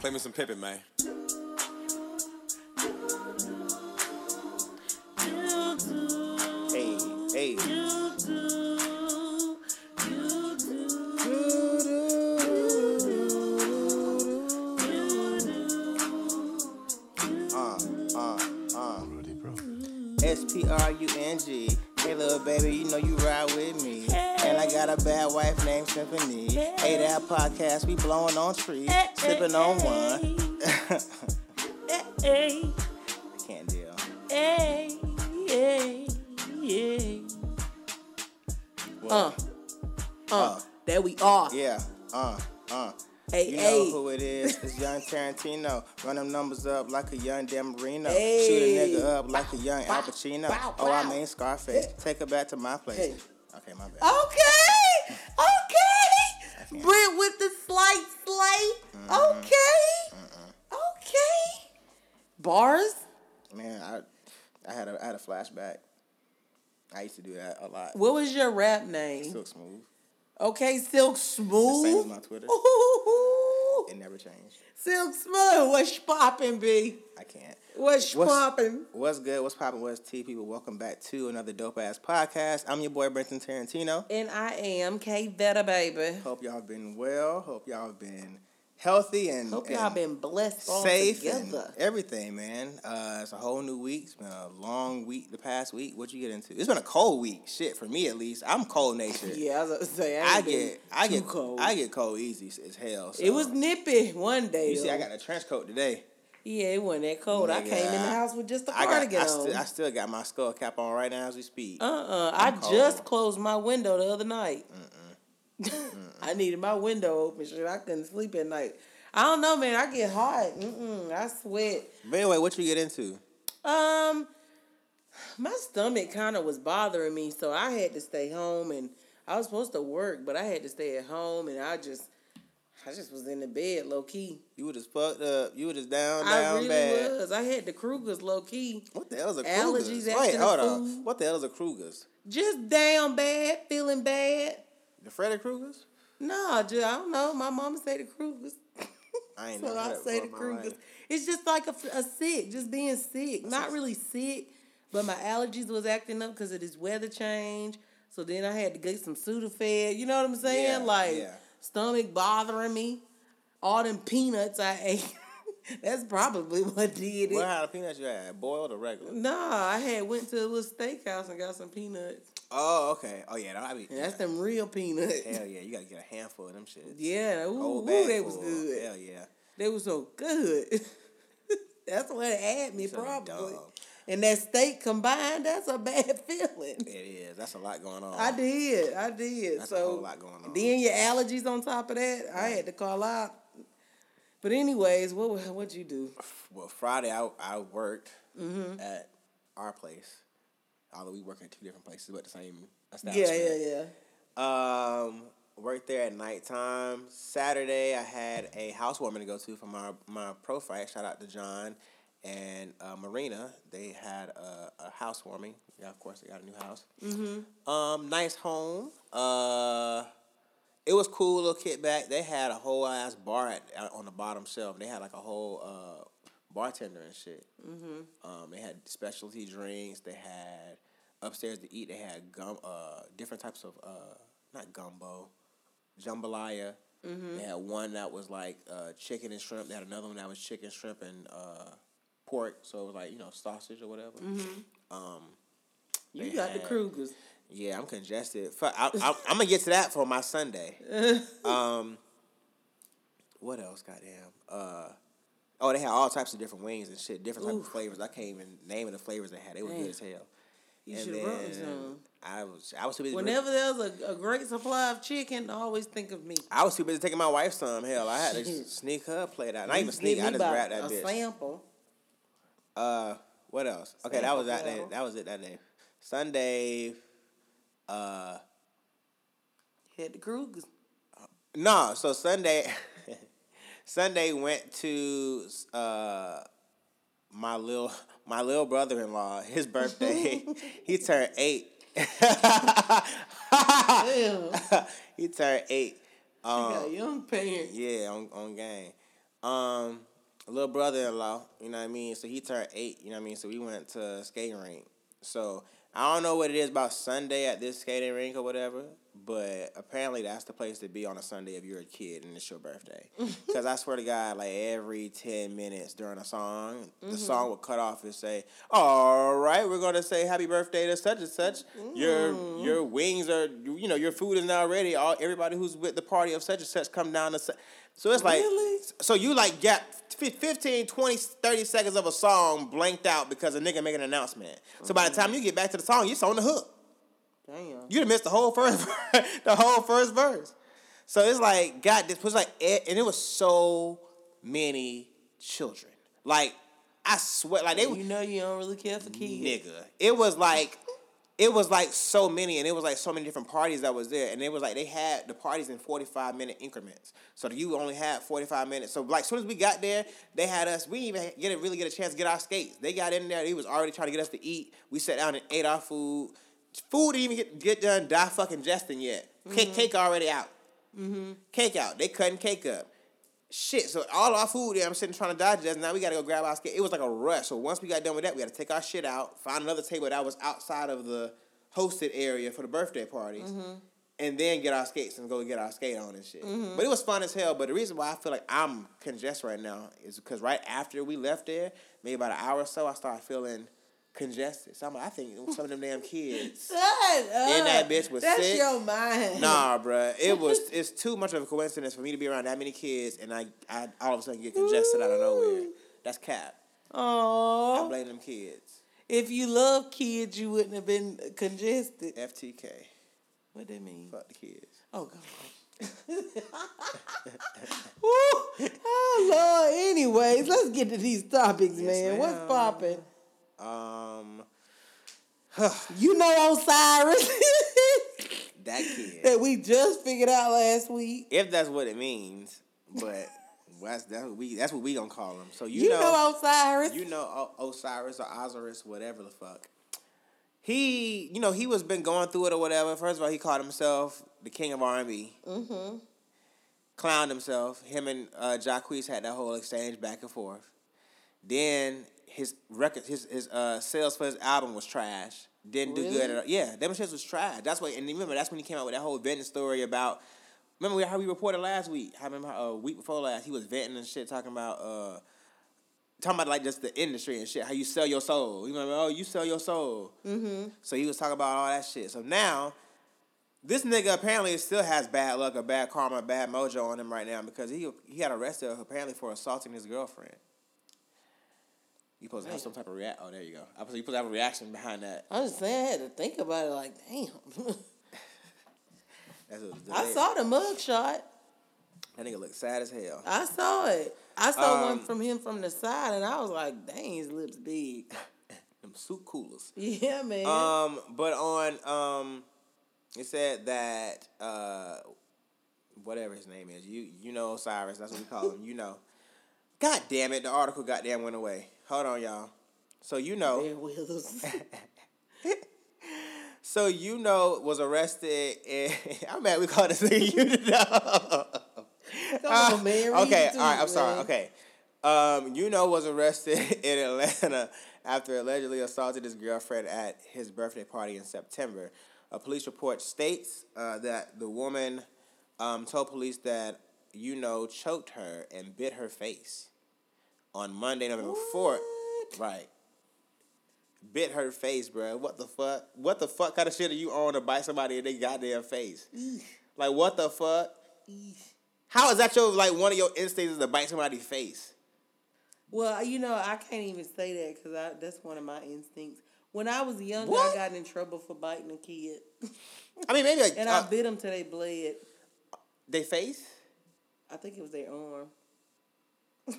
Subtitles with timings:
[0.00, 0.80] Play me some Pippin, man.
[25.90, 26.48] Symphony.
[26.54, 30.20] Hey, that podcast, we blowing on trees, sipping on one.
[32.22, 33.94] Hey, I can't deal.
[34.30, 34.96] hey,
[35.48, 36.06] hey,
[36.62, 37.22] hey.
[39.08, 39.32] Uh, uh,
[40.30, 40.60] Uh.
[40.86, 41.48] there we are.
[41.52, 41.80] Yeah,
[42.14, 42.38] uh,
[42.70, 42.92] uh.
[43.32, 43.90] Hey, You know hey.
[43.90, 44.56] who it is.
[44.62, 45.84] It's young Tarantino.
[46.04, 48.10] Run them numbers up like a young Dan Marino.
[48.10, 48.46] Hey.
[48.46, 50.48] Shoot a nigga up like a young Al Bow, Pacino.
[50.48, 51.10] bow, Oh, I bow.
[51.10, 51.88] mean Scarface.
[51.98, 52.98] Take her back to my place.
[52.98, 53.14] Hey.
[53.56, 54.02] Okay, my bad.
[54.02, 55.59] Okay, okay.
[56.70, 59.06] Brent with the slight slate.
[59.08, 59.12] Mm-hmm.
[59.38, 60.50] Okay, mm-hmm.
[60.72, 61.70] okay.
[62.38, 62.94] Bars.
[63.54, 64.00] Man, I,
[64.70, 65.76] I had a, I had a flashback.
[66.94, 67.90] I used to do that a lot.
[67.94, 69.24] What was your rap name?
[69.24, 69.80] Silk smooth.
[70.40, 71.84] Okay, Silk Smooth.
[71.84, 72.46] same as my Twitter.
[72.46, 74.56] Ooh, It never changed.
[74.74, 75.68] Silk Smooth.
[75.70, 76.96] What's poppin', B?
[77.18, 77.56] I can't.
[77.80, 78.84] What's, What's- poppin'?
[78.92, 79.42] What's good?
[79.42, 79.80] What's popping?
[79.80, 80.44] What's T people?
[80.44, 82.66] Welcome back to another dope ass podcast.
[82.68, 84.04] I'm your boy Brenton Tarantino.
[84.10, 86.18] And I am K Vetta, baby.
[86.22, 87.40] Hope y'all been well.
[87.40, 88.38] Hope y'all been
[88.76, 91.72] healthy and Hope and y'all been blessed safe and together.
[91.78, 92.78] everything, man.
[92.84, 94.02] Uh, it's a whole new week.
[94.04, 95.30] It's been a long week.
[95.30, 96.52] The past week, what you get into?
[96.54, 97.44] It's been a cold week.
[97.46, 98.42] Shit for me at least.
[98.46, 99.36] I'm cold natured.
[99.36, 101.58] Yeah, I was gonna say I, I get I get cold.
[101.58, 103.14] I get cold easy as hell.
[103.14, 104.68] so- it was nippy one day.
[104.68, 106.04] You see, I got a trench coat today.
[106.44, 107.50] Yeah, it wasn't that cold.
[107.50, 109.28] I Nigga, came in the house with just a I got cardigan I, on.
[109.28, 111.82] still I still got my skull cap on right now as we speak.
[111.82, 112.72] uh uh I cold.
[112.72, 114.64] just closed my window the other night.
[116.22, 117.44] I needed my window open.
[117.46, 118.74] Shit, I couldn't sleep at night.
[119.12, 119.74] I don't know, man.
[119.76, 120.46] I get hot.
[120.58, 121.82] Mm-mm, I sweat.
[122.08, 123.18] But anyway, what you get into?
[123.64, 124.26] Um,
[125.36, 128.88] my stomach kind of was bothering me, so I had to stay home, and
[129.26, 132.04] I was supposed to work, but I had to stay at home, and I just,
[132.86, 134.38] I just was in the bed low key.
[134.56, 135.52] You were just fucked up.
[135.54, 137.10] You were just down, down I really bad.
[137.12, 137.32] was.
[137.32, 140.08] I had the Krugers low key, What the hell is a Allergies Kruger's?
[140.08, 141.04] after Wait, hold on.
[141.04, 142.06] What the hell is a Kruger's?
[142.28, 144.56] just down bad, feeling bad.
[145.02, 145.84] The Freddy Krueger's?
[146.18, 147.34] No, just, I don't know.
[147.34, 148.52] My mama say the Krugers.
[149.38, 150.74] I ain't So I that say the before in my Krugers.
[151.08, 153.44] It's just like a, a sick, just being sick.
[153.44, 154.48] Not really sick,
[154.92, 157.78] but my allergies was acting up because of this weather change.
[158.10, 159.96] So then I had to get some Sudafed.
[159.96, 160.80] You know what I'm saying?
[160.80, 161.34] Yeah, like yeah.
[161.60, 163.00] Stomach bothering me.
[163.62, 165.14] All them peanuts I ate.
[165.82, 167.34] That's probably what did it.
[167.34, 168.40] What kind of peanuts you had?
[168.40, 169.12] Boiled or regular?
[169.12, 172.30] Nah, I had went to a little steakhouse and got some peanuts.
[172.50, 173.22] Oh, okay.
[173.28, 175.22] Oh yeah, I mean, And that's them real peanuts.
[175.24, 176.94] hell yeah, you gotta get a handful of them shits.
[176.96, 178.82] Yeah, ooh, ooh, they was good.
[178.82, 179.24] Hell yeah.
[179.58, 180.64] They was so good.
[181.86, 183.52] that's what had me So probably.
[183.52, 183.58] dumb.
[184.10, 186.76] And that state combined, that's a bad feeling.
[186.80, 186.90] It
[187.30, 187.36] is.
[187.36, 188.14] That's a lot going on.
[188.14, 189.60] I did, I did.
[189.60, 190.52] That's a so whole lot going on.
[190.52, 193.30] then your allergies on top of that, I had to call out.
[194.42, 196.10] But anyways, what what'd you do?
[196.52, 198.10] Well, Friday I I worked
[198.40, 198.80] Mm-hmm.
[198.80, 199.08] at
[199.56, 200.16] our place.
[200.92, 202.68] Although we work at two different places, but the same
[203.04, 203.60] Yeah, establishment.
[203.60, 203.84] yeah,
[204.36, 205.04] yeah.
[205.06, 205.22] Um,
[205.56, 207.02] worked there at nighttime.
[207.10, 210.88] Saturday, I had a housewarming to go to for my my pro fight.
[210.90, 211.76] Shout out to John
[212.24, 213.52] and uh, Marina.
[213.70, 215.54] They had a, a housewarming.
[215.78, 216.84] Yeah, of course, they got a new house.
[217.02, 217.70] Mm-hmm.
[217.70, 218.90] Um, nice home.
[219.12, 220.04] Uh,
[220.86, 221.42] it was cool.
[221.42, 222.08] Little kickback.
[222.08, 224.78] They had a whole ass bar at, on the bottom shelf.
[224.78, 226.04] They had like a whole uh,
[226.52, 227.46] bartender and shit.
[227.66, 228.28] Mm-hmm.
[228.28, 230.00] Um, they had specialty drinks.
[230.00, 230.76] They had
[231.22, 231.88] upstairs to eat.
[231.88, 234.14] They had gum, uh, different types of uh,
[234.54, 235.28] not gumbo,
[236.02, 236.74] jambalaya.
[237.38, 239.68] They had one that was like uh, chicken and shrimp.
[239.68, 241.70] They had another one that was chicken, shrimp, and uh,
[242.30, 242.58] pork.
[242.62, 244.12] So it was like you know sausage or whatever.
[244.90, 245.22] Um,
[246.12, 247.10] You got the had- Krugers.
[247.50, 248.52] yeah, I'm congested.
[248.62, 250.76] I, I, I'm gonna get to that for my Sunday.
[251.44, 251.98] Um,
[253.40, 253.82] what else?
[253.82, 254.10] Goddamn.
[254.48, 254.88] Uh,
[255.60, 257.98] oh, they had all types of different wings and shit, different type of flavors.
[258.00, 259.54] I can't even name the flavors they had.
[259.56, 259.80] They were Damn.
[259.82, 260.26] good as hell.
[260.86, 261.96] You should have brought me some.
[262.22, 263.14] I was I was too busy.
[263.16, 266.34] Whenever there's a, a great supply of chicken, always think of me.
[266.50, 267.84] I was too busy taking my wife some.
[267.84, 269.68] Hell, I had to sneak her plate out.
[269.68, 270.18] Not even sneak.
[270.20, 271.06] I just grabbed that a bitch.
[271.06, 271.62] sample.
[272.76, 273.14] Uh,
[273.48, 273.94] what else?
[274.04, 274.80] Okay, that was that day.
[274.90, 275.58] That was it that day.
[276.00, 276.94] Sunday.
[277.88, 278.38] Uh,
[279.96, 280.64] Had the Krugers.
[281.56, 282.64] No, so Sunday,
[283.84, 285.42] Sunday went to
[285.74, 286.40] uh
[287.32, 287.90] my little
[288.26, 289.42] my little brother in law.
[289.42, 290.44] His birthday,
[290.84, 291.66] he turned eight.
[295.16, 295.96] He turned eight.
[296.44, 297.74] You Um, got young parents.
[297.74, 298.92] yeah, on on game.
[299.42, 300.00] Um,
[300.50, 302.14] little brother in law, you know what I mean.
[302.14, 303.36] So he turned eight, you know what I mean.
[303.36, 304.86] So we went to a skating rink.
[305.22, 305.64] So
[305.94, 308.84] I don't know what it is about Sunday at this skating rink or whatever,
[309.26, 312.36] but apparently that's the place to be on a Sunday if you're a kid and
[312.36, 313.08] it's your birthday.
[313.46, 317.16] Because I swear to God, like every ten minutes during a song, the mm-hmm.
[317.16, 321.18] song would cut off and say, "All right, we're gonna say happy birthday to such
[321.18, 321.58] and such.
[321.94, 322.64] Your mm-hmm.
[322.64, 324.94] your wings are, you know, your food is now ready.
[324.94, 327.52] All everybody who's with the party of such and such come down to." Su-.
[327.96, 328.80] So it's like, Really?
[329.00, 329.82] so you like got
[330.16, 334.00] fif- 15, 20, 30 seconds of a song blanked out because a nigga make an
[334.02, 334.58] announcement.
[334.82, 336.68] So by the time you get back to the song, you're on the hook.
[337.46, 337.80] Damn.
[337.88, 338.86] You done missed the whole first
[339.44, 340.54] the whole first verse.
[341.06, 343.98] So it's like God, this was like, e- and it was so
[344.42, 345.08] many
[345.40, 345.92] children.
[346.24, 346.54] Like
[347.04, 349.66] I swear, like they You know you don't really care for kids.
[349.66, 349.84] nigga.
[349.98, 350.78] It was like
[351.40, 354.08] it was like so many, and it was like so many different parties that was
[354.08, 357.14] there, and it was like they had the parties in forty five minute increments.
[357.34, 358.92] So you only had forty five minutes.
[358.92, 360.04] So like, as soon as we got there,
[360.34, 360.86] they had us.
[360.86, 362.76] We didn't even get a, really get a chance to get our skates.
[362.76, 363.42] They got in there.
[363.46, 364.74] He was already trying to get us to eat.
[364.90, 366.32] We sat down and ate our food.
[366.90, 368.06] Food didn't even get, get done.
[368.06, 369.26] Die fucking jesting yet.
[369.50, 369.76] Cake, mm-hmm.
[369.76, 370.50] cake already out.
[370.94, 371.32] Mm-hmm.
[371.52, 371.98] Cake out.
[371.98, 372.86] They cutting cake up.
[373.52, 375.80] Shit, so all our food there, I'm sitting trying to digest.
[375.80, 376.74] Now we gotta go grab our skate.
[376.76, 377.48] It was like a rush.
[377.48, 379.64] So once we got done with that, we had to take our shit out, find
[379.64, 381.32] another table that was outside of the
[381.76, 383.72] hosted area for the birthday parties, mm-hmm.
[384.20, 386.44] and then get our skates and go get our skate on and shit.
[386.44, 386.76] Mm-hmm.
[386.76, 387.56] But it was fun as hell.
[387.56, 391.02] But the reason why I feel like I'm congested right now is because right after
[391.02, 391.72] we left there,
[392.04, 393.66] maybe about an hour or so, I started feeling
[394.14, 394.76] congested.
[394.76, 396.68] So I'm like, I think some of them damn kids.
[396.68, 397.32] Shut up.
[397.32, 398.58] And that bitch was That's sick.
[398.58, 399.40] your mind.
[399.40, 400.14] Nah, bruh.
[400.18, 402.72] It was it's too much of a coincidence for me to be around that many
[402.72, 405.66] kids and I, I all of a sudden get congested out of nowhere.
[406.04, 406.54] That's cap.
[406.92, 407.84] Oh.
[407.84, 408.82] I blame them kids.
[409.08, 412.16] If you love kids, you wouldn't have been congested.
[412.16, 412.70] FTK.
[413.52, 414.08] What that mean?
[414.10, 414.76] Fuck the kids.
[414.92, 415.18] Oh God.
[418.02, 418.68] Woo.
[418.84, 419.74] Oh Lord.
[419.90, 422.18] Anyways, let's get to these topics, man.
[422.18, 422.98] What's popping?
[423.60, 424.42] Um
[425.98, 427.28] You know Osiris
[428.64, 429.22] that kid.
[429.24, 431.26] that we just figured out last week.
[431.30, 432.60] if that's what it means,
[433.00, 433.26] but
[433.82, 435.46] that's that's what we that's what we gonna call him.
[435.52, 436.94] So you, You, know, know, Osiris.
[436.94, 439.66] you know o- Osiris or Osiris, whatever the fuck.
[440.62, 442.94] He, you know, he was been going through it or whatever.
[442.94, 445.32] First of all, he called himself the king of R and B.
[445.46, 445.96] mm-hmm.
[446.98, 447.82] Clowned himself.
[447.82, 450.60] Him and uh, Jacquees had that whole exchange back and forth.
[451.42, 455.46] Then his record, his his uh, sales for his album was trash.
[455.68, 456.42] Didn't do good at all.
[456.46, 457.60] Yeah, that shit was trash.
[457.62, 457.90] That's why.
[457.90, 460.22] And remember, that's when he came out with that whole venting story about.
[460.80, 462.14] Remember how we reported last week?
[462.20, 465.18] I remember how, a week before last he was venting and shit, talking about uh,
[466.22, 467.64] talking about like just the industry and shit.
[467.64, 468.66] How you sell your soul.
[468.66, 468.94] You remember?
[468.94, 470.12] Oh, you sell your soul.
[470.24, 470.68] Mm-hmm.
[470.80, 472.10] So he was talking about all that shit.
[472.10, 472.72] So now,
[473.62, 477.26] this nigga apparently still has bad luck or bad karma, bad mojo on him right
[477.26, 480.36] now because he he got arrested apparently for assaulting his girlfriend.
[482.20, 483.18] You supposed to have some type of react.
[483.22, 483.62] Oh, there you go.
[483.78, 485.24] I was you supposed to have a reaction behind that.
[485.30, 486.70] I was saying I had to think about it.
[486.70, 487.74] Like, damn.
[489.48, 489.62] That's
[489.92, 491.24] I saw the mug shot.
[492.16, 493.22] that nigga looked sad as hell.
[493.26, 494.16] I saw it.
[494.36, 497.30] I saw one Um, from him from the side, and I was like, "Dang, his
[497.32, 498.04] lips big."
[498.82, 499.72] Them suit coolers.
[499.76, 500.46] Yeah, man.
[500.46, 502.42] Um, but on um,
[503.18, 504.98] it said that uh,
[506.04, 507.98] whatever his name is, you you know Osiris.
[507.98, 508.64] That's what we call him.
[508.64, 508.96] You know.
[509.80, 510.44] God damn it!
[510.44, 511.66] The article goddamn went away.
[511.90, 512.50] Hold on, y'all.
[513.00, 513.62] So you know.
[515.42, 515.56] Bear.
[516.62, 518.94] So you know was arrested and
[519.28, 521.46] I'm mad we call this nigga you know.
[522.48, 523.12] On, man.
[523.26, 524.14] okay, all right, I'm sorry.
[524.14, 524.24] man.
[524.24, 524.50] Okay.
[525.02, 527.70] Um, you know was arrested in Atlanta
[528.04, 531.90] after allegedly assaulted his girlfriend at his birthday party in September.
[532.30, 535.02] A police report states uh, that the woman
[535.58, 536.82] um, told police that
[537.12, 539.69] you know choked her and bit her face
[540.54, 541.80] on Monday, November fourth.
[542.38, 542.68] Right.
[544.12, 545.16] Bit her face, bro.
[545.16, 545.84] What the fuck?
[545.94, 548.62] What the fuck kind of shit are you on to bite somebody in their goddamn
[548.62, 549.06] face?
[549.76, 550.70] Like what the fuck?
[551.88, 554.74] How is that your like one of your instincts is to bite somebody's face?
[555.70, 559.20] Well, you know, I can't even say that because that's one of my instincts.
[559.52, 562.20] When I was young, I got in trouble for biting a kid,
[563.08, 564.94] I mean, maybe like and uh, I bit them till they bled.
[565.88, 566.44] they face.
[567.30, 568.28] I think it was their arm.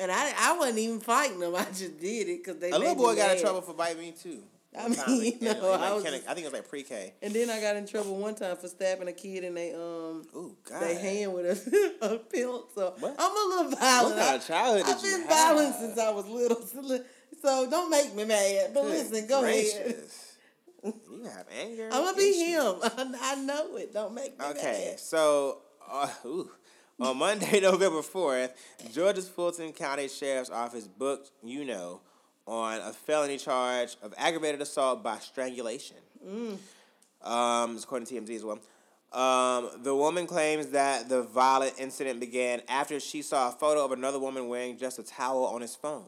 [0.00, 1.54] and I, I wasn't even fighting them.
[1.56, 2.70] I just did it because they.
[2.70, 4.42] A little boy got in trouble for biting me too.
[4.76, 7.14] I time, mean, like, you know, like, I was I think it was like pre-K.
[7.22, 10.22] And then I got in trouble one time for stabbing a kid in they um
[10.34, 10.80] Ooh, God.
[10.80, 12.68] they hand with a, a pencil.
[12.74, 13.16] So What?
[13.18, 14.16] I'm a little violent.
[14.16, 16.62] What kind of childhood I've did you been violent since I was little.
[17.42, 18.70] So, don't make me mad.
[18.74, 19.54] But listen, go ahead.
[19.54, 20.36] Gracious.
[20.84, 21.88] You have anger.
[21.92, 22.76] I'm gonna be him.
[23.20, 23.92] I know it.
[23.92, 25.00] Don't make me Okay, mad.
[25.00, 26.50] so uh, ooh.
[27.00, 28.52] On Monday, November fourth,
[28.92, 32.00] Georgia's Fulton County Sheriff's Office booked you know
[32.46, 35.96] on a felony charge of aggravated assault by strangulation.
[37.22, 38.58] Um, it's according to TMZ as well.
[39.12, 43.92] Um, the woman claims that the violent incident began after she saw a photo of
[43.92, 46.06] another woman wearing just a towel on his phone.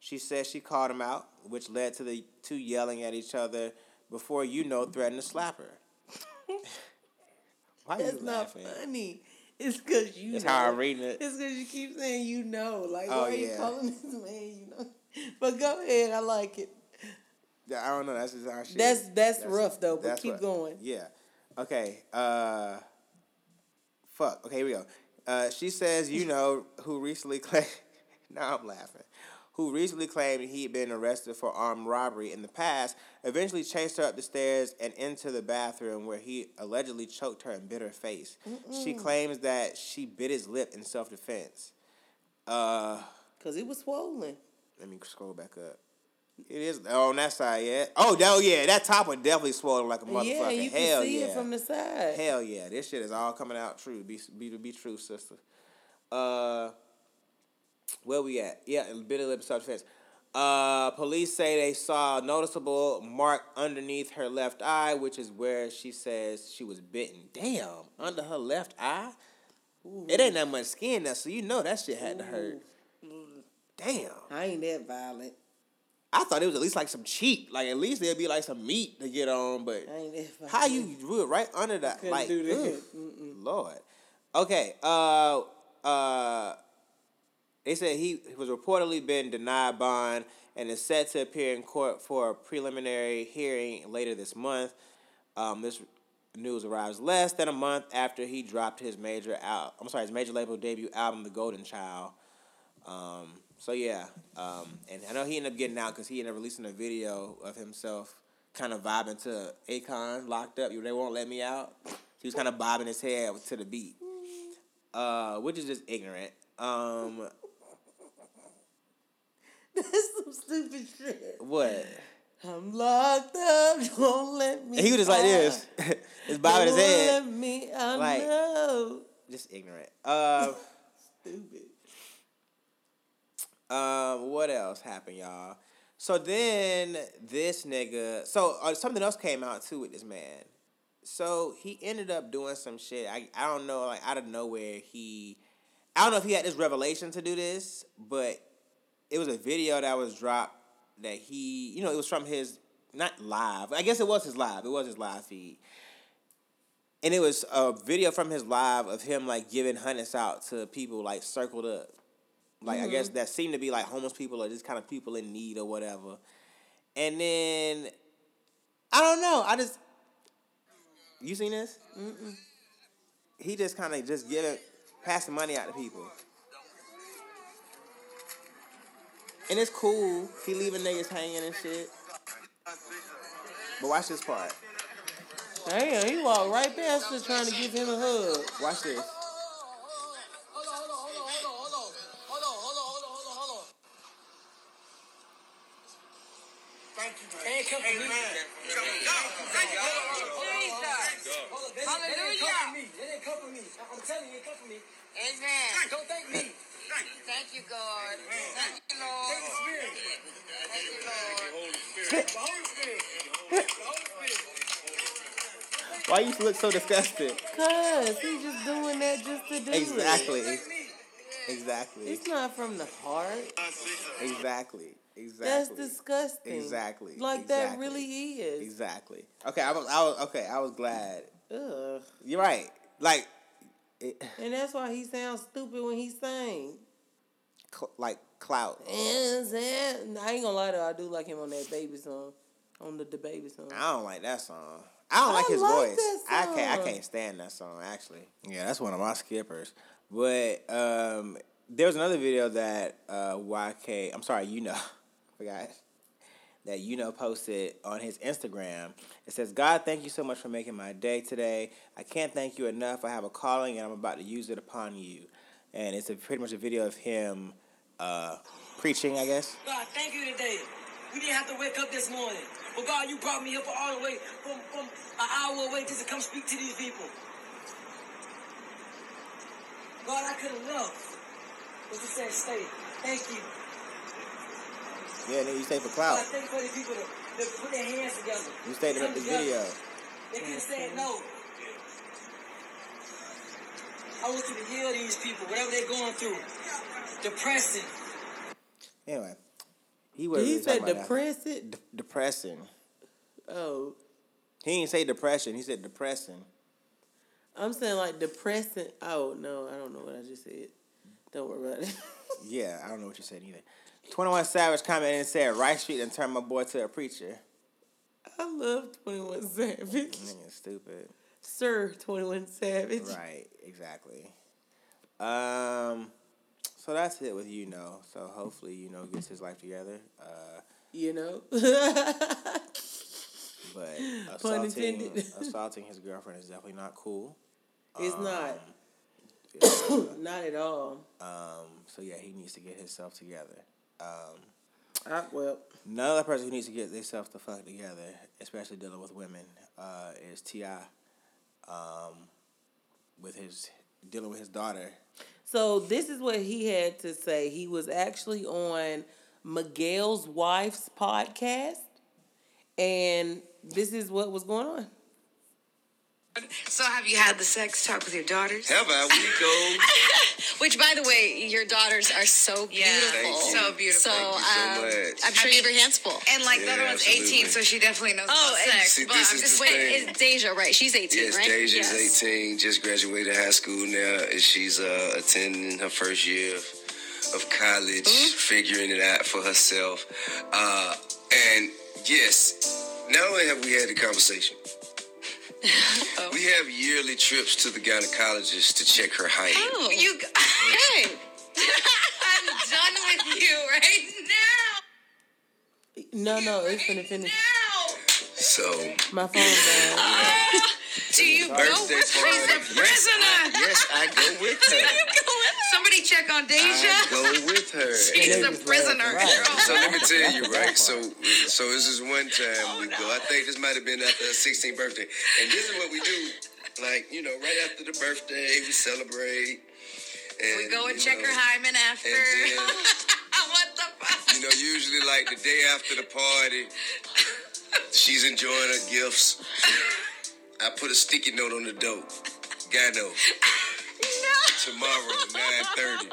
[0.00, 3.72] She says she called him out, which led to the two yelling at each other
[4.10, 5.78] before you know threatened to slap her.
[7.84, 8.66] Why are That's you not laughing?
[8.80, 9.22] funny.
[9.60, 10.50] It's because you That's know.
[10.50, 11.18] how I'm reading it.
[11.20, 12.86] It's because you keep saying you know.
[12.90, 14.22] Like, Oh, why are you calling this man
[14.56, 14.86] you know?
[15.40, 16.12] But go ahead.
[16.12, 16.70] I like it.
[17.66, 18.14] Yeah, I don't know.
[18.14, 18.78] That's just our shit.
[18.78, 20.78] That's- that's rough, though, but that's keep going.
[20.80, 21.04] Yeah.
[21.58, 22.00] Okay.
[22.12, 22.78] Uh.
[24.14, 24.46] Fuck.
[24.46, 24.56] Okay.
[24.56, 24.86] Here we go.
[25.26, 27.66] Uh, she says, you know, who recently claimed.
[28.30, 29.02] now I'm laughing.
[29.60, 33.98] Who recently claimed he had been arrested for armed robbery in the past, eventually chased
[33.98, 37.82] her up the stairs and into the bathroom where he allegedly choked her and bit
[37.82, 38.38] her face.
[38.82, 41.72] She claims that she bit his lip in self defense.
[42.46, 43.02] Uh,
[43.38, 44.34] Because he was swollen.
[44.78, 45.76] let me scroll back up.
[46.48, 47.84] It is on that side, yeah.
[47.96, 50.24] Oh, that, oh yeah, that top one definitely swollen like a motherfucker.
[50.24, 51.26] Yeah, you Hell see yeah.
[51.26, 52.14] it from the side.
[52.16, 54.02] Hell yeah, this shit is all coming out true.
[54.04, 55.34] Be be be true, sister.
[56.10, 56.70] Uh,
[58.04, 58.62] where we at?
[58.66, 59.84] Yeah, a bit of lip self defense.
[60.32, 65.70] Uh, police say they saw a noticeable mark underneath her left eye, which is where
[65.70, 67.22] she says she was bitten.
[67.32, 69.10] Damn, under her left eye.
[70.08, 72.62] It ain't that much skin there, so you know that shit had to hurt.
[73.76, 74.10] Damn.
[74.30, 75.32] I ain't that violent.
[76.12, 77.48] I thought it was at least like some cheek.
[77.50, 80.36] Like at least there'd be like some meat to get on, but I ain't that
[80.38, 80.52] violent.
[80.52, 82.04] how you do it right under that?
[82.04, 82.82] Like, do that.
[83.38, 83.78] Lord.
[84.34, 84.74] Okay.
[84.82, 85.40] Uh.
[85.82, 86.54] Uh.
[87.64, 90.24] They said he was reportedly been denied bond
[90.56, 94.72] and is set to appear in court for a preliminary hearing later this month.
[95.36, 95.80] Um, this
[96.36, 99.74] news arrives less than a month after he dropped his major out.
[99.80, 102.12] I'm sorry, his major label debut album, The Golden Child.
[102.86, 106.32] Um, so yeah, um, and I know he ended up getting out because he ended
[106.32, 108.14] up releasing a video of himself
[108.54, 110.72] kind of vibing to Akon locked up.
[110.72, 111.72] You they won't let me out.
[112.20, 113.96] He was kind of bobbing his head to the beat,
[114.94, 116.32] uh, which is just ignorant.
[116.58, 117.28] Um,
[119.74, 121.36] That's some stupid shit.
[121.40, 121.86] what?
[122.42, 123.78] I'm locked up.
[123.96, 124.78] Don't let me.
[124.78, 125.66] And he was just like this,
[126.26, 127.98] just bobbing his head, Let me out.
[127.98, 129.02] Like- no.
[129.30, 129.88] just ignorant.
[130.04, 130.52] Uh,
[131.20, 131.60] Stupid.
[133.68, 135.56] Um, what else happened, y'all?
[135.98, 140.44] So then this nigga, so uh, something else came out too with this man.
[141.04, 143.06] So he ended up doing some shit.
[143.08, 145.36] I I don't know, like out of nowhere, he,
[145.94, 148.40] I don't know if he had this revelation to do this, but
[149.10, 150.56] it was a video that was dropped
[151.02, 152.58] that he, you know, it was from his
[152.92, 153.72] not live.
[153.72, 154.64] I guess it was his live.
[154.64, 155.56] It was his live feed.
[157.02, 160.66] And it was a video from his live of him like giving hundreds out to
[160.66, 161.88] people like circled up.
[162.62, 163.16] Like I guess mm-hmm.
[163.16, 165.64] that seemed to be like homeless people or just kind of people in need or
[165.64, 166.18] whatever.
[166.94, 167.86] And then
[168.92, 169.42] I don't know.
[169.46, 169.78] I just
[171.22, 171.78] you seen this?
[171.98, 172.34] Mm-mm.
[173.38, 174.58] He just kind of just giving
[175.02, 176.04] passing money out to people.
[179.50, 180.28] And it's cool.
[180.46, 181.90] He leaving niggas hanging and shit.
[183.80, 184.54] But watch this part.
[185.66, 188.38] Damn, he walked right past her trying to give him a hug.
[188.62, 189.02] Watch this.
[201.86, 202.76] Hallelujah.
[202.76, 203.60] It didn't come for me.
[203.92, 204.78] I'm telling you, it come for me.
[205.16, 205.90] Amen.
[205.90, 206.19] Don't thank
[207.40, 208.20] Thank you, God.
[208.28, 209.32] Thank you, Lord.
[209.32, 209.88] Thank the Spirit.
[210.68, 211.40] Thank you, Lord.
[211.40, 212.28] The Holy Spirit.
[212.28, 213.00] The Holy Spirit.
[216.10, 217.32] Why you look so disgusted?
[217.56, 219.76] Cause he's just doing that just to do it.
[219.82, 220.58] Exactly.
[221.48, 222.04] Exactly.
[222.08, 223.52] It's not from the heart.
[224.20, 224.96] Exactly.
[225.16, 225.46] Exactly.
[225.46, 226.56] That's disgusting.
[226.56, 227.16] Exactly.
[227.16, 228.60] Like that really is.
[228.60, 229.24] Exactly.
[229.46, 230.46] Okay, I was, I was okay.
[230.46, 231.22] I was glad.
[231.50, 232.02] Ugh.
[232.22, 232.68] You're right.
[232.98, 233.26] Like,
[233.98, 236.76] it, And that's why he sounds stupid when he sings.
[237.74, 238.80] Cl- like clout.
[238.90, 240.18] Is it?
[240.20, 242.32] I ain't gonna lie though, I do like him on that baby song.
[242.80, 243.70] On the, the baby song.
[243.76, 244.82] I don't like that song.
[245.10, 245.98] I don't like his like voice.
[246.30, 246.80] I can't.
[246.80, 247.80] I can't stand that song.
[247.82, 249.74] Actually, yeah, that's one of my skippers.
[250.10, 251.36] But um,
[251.68, 254.14] there was another video that uh, YK.
[254.14, 254.76] I'm sorry, you know,
[255.38, 255.68] forgot
[256.66, 258.92] that you know posted on his Instagram.
[259.26, 261.72] It says, "God, thank you so much for making my day today.
[261.96, 263.04] I can't thank you enough.
[263.04, 265.22] I have a calling, and I'm about to use it upon you."
[265.72, 267.52] And it's a, pretty much a video of him
[267.98, 268.36] uh,
[268.78, 269.56] preaching, I guess.
[269.66, 270.58] God, thank you today.
[271.14, 272.42] We didn't have to wake up this morning.
[272.76, 276.02] But God, you brought me up all the way from, from an hour away just
[276.02, 277.06] to come speak to these people.
[280.06, 281.18] God, I could have left.
[281.90, 282.62] But you said stay.
[283.02, 283.42] Thank you.
[285.28, 286.18] Yeah, then you stay for God, clout.
[286.30, 288.50] thank you for the people to, to put their hands together.
[288.66, 289.62] You stayed make this video.
[290.32, 291.20] They could have said no.
[294.24, 296.36] I want you to heal these people, whatever they're going through.
[297.22, 297.84] Depressing.
[299.06, 299.34] Anyway,
[300.16, 301.02] he was He really said talking about that.
[301.02, 301.70] depressing.
[301.70, 302.58] De- depressing.
[303.48, 303.94] Oh,
[304.64, 305.54] He didn't say depression.
[305.54, 306.44] He said depressing.
[307.56, 308.86] I'm saying like depressing.
[309.02, 310.68] Oh no, I don't know what I just said.
[311.32, 311.94] Don't worry about it.
[312.46, 313.58] Yeah, I don't know what you said either.
[314.12, 317.38] Twenty One Savage commented and said, "Rice Street and turned my boy to a preacher."
[318.38, 319.86] I love Twenty One Savage,
[320.16, 321.08] Nigga, stupid.
[321.56, 323.02] Sir Twenty One Savage.
[323.08, 324.32] Right, exactly.
[325.18, 326.10] Um,
[326.76, 328.00] so that's it with you know.
[328.12, 329.98] So hopefully you know gets his life together.
[330.20, 330.60] Uh,
[330.92, 331.42] You know.
[331.50, 331.62] but
[334.40, 335.24] Pun assaulting intended.
[335.40, 337.36] assaulting his girlfriend is definitely not cool.
[337.98, 338.58] it's not.
[339.60, 340.04] Yeah.
[340.20, 340.98] Not at all.
[341.20, 343.64] um, so yeah, he needs to get himself together.
[344.00, 344.36] Um,
[345.10, 349.12] I, well, another person who needs to get themselves the fuck together, especially dealing with
[349.12, 349.40] women,
[349.76, 350.62] uh, is Ti.
[353.30, 353.70] With his
[354.08, 354.90] dealing with his daughter.
[355.44, 357.48] so this is what he had to say.
[357.48, 359.04] He was actually on
[359.44, 361.78] Miguel's wife's podcast,
[362.76, 364.86] and this is what was going on.
[366.80, 368.66] So have you had the sex talk with your daughters?
[368.70, 369.04] Have I?
[369.04, 369.84] We go.
[370.64, 372.80] Which, by the way, your daughters are so beautiful.
[372.80, 373.52] Yeah, Thank you.
[373.52, 374.00] so beautiful.
[374.00, 375.20] So, Thank you so um, much.
[375.26, 376.16] I'm sure I you have mean- your hands full.
[376.32, 377.36] And like the Yeah, other one's absolutely.
[377.36, 378.92] 18, so she definitely knows Oh, about and- sex.
[378.92, 380.08] See, but this I'm is just the Wait, thing.
[380.08, 380.74] it's Deja, right?
[380.74, 381.46] She's 18, Yes, right?
[381.46, 382.22] Deja's Yes.
[382.22, 386.64] 18, just graduated high school now, and she's uh, attending her first year of,
[387.36, 388.40] of college, Mm-hmm.
[388.40, 390.08] figuring it out for herself.
[390.50, 390.94] Uh,
[391.52, 391.68] and
[392.08, 394.56] yes, not only have we had the conversation,
[396.18, 396.28] Oh.
[396.32, 399.54] we have yearly trips to the gynecologist to check her height.
[399.56, 401.16] Oh, You, hey.
[402.22, 406.02] I'm done with you right now.
[406.12, 407.30] No, no, it's gonna finish.
[407.32, 407.94] Now.
[408.34, 408.62] So,
[409.12, 409.96] My phone died.
[409.96, 410.60] Oh.
[411.12, 411.96] Do you go with party.
[411.96, 413.34] She's a Yes, prisoner.
[413.36, 414.80] I, yes, I go with her.
[415.72, 416.58] Somebody check on Deja.
[416.62, 417.94] I go with her.
[418.14, 419.04] She's And a prisoner.
[419.14, 419.60] laugh, right.
[419.66, 420.76] So let me tell you, right?
[420.76, 421.00] So,
[421.46, 423.06] so this is one time oh, we go.
[423.14, 425.06] I think this might have been after her 16th birthday,
[425.42, 426.30] and this is what we do.
[426.82, 429.60] Like you know, right after the birthday, we celebrate.
[430.42, 432.08] And, We go and check know, her hymen after.
[432.08, 432.56] then-
[433.52, 434.34] what the fuck?
[434.34, 436.64] You know, usually like the day after the party,
[437.92, 439.42] she's enjoying her gifts.
[440.64, 442.02] I put a sticky note on the door.
[442.72, 442.90] Guy
[444.30, 444.46] know.
[444.62, 446.06] Tomorrow, 9:30.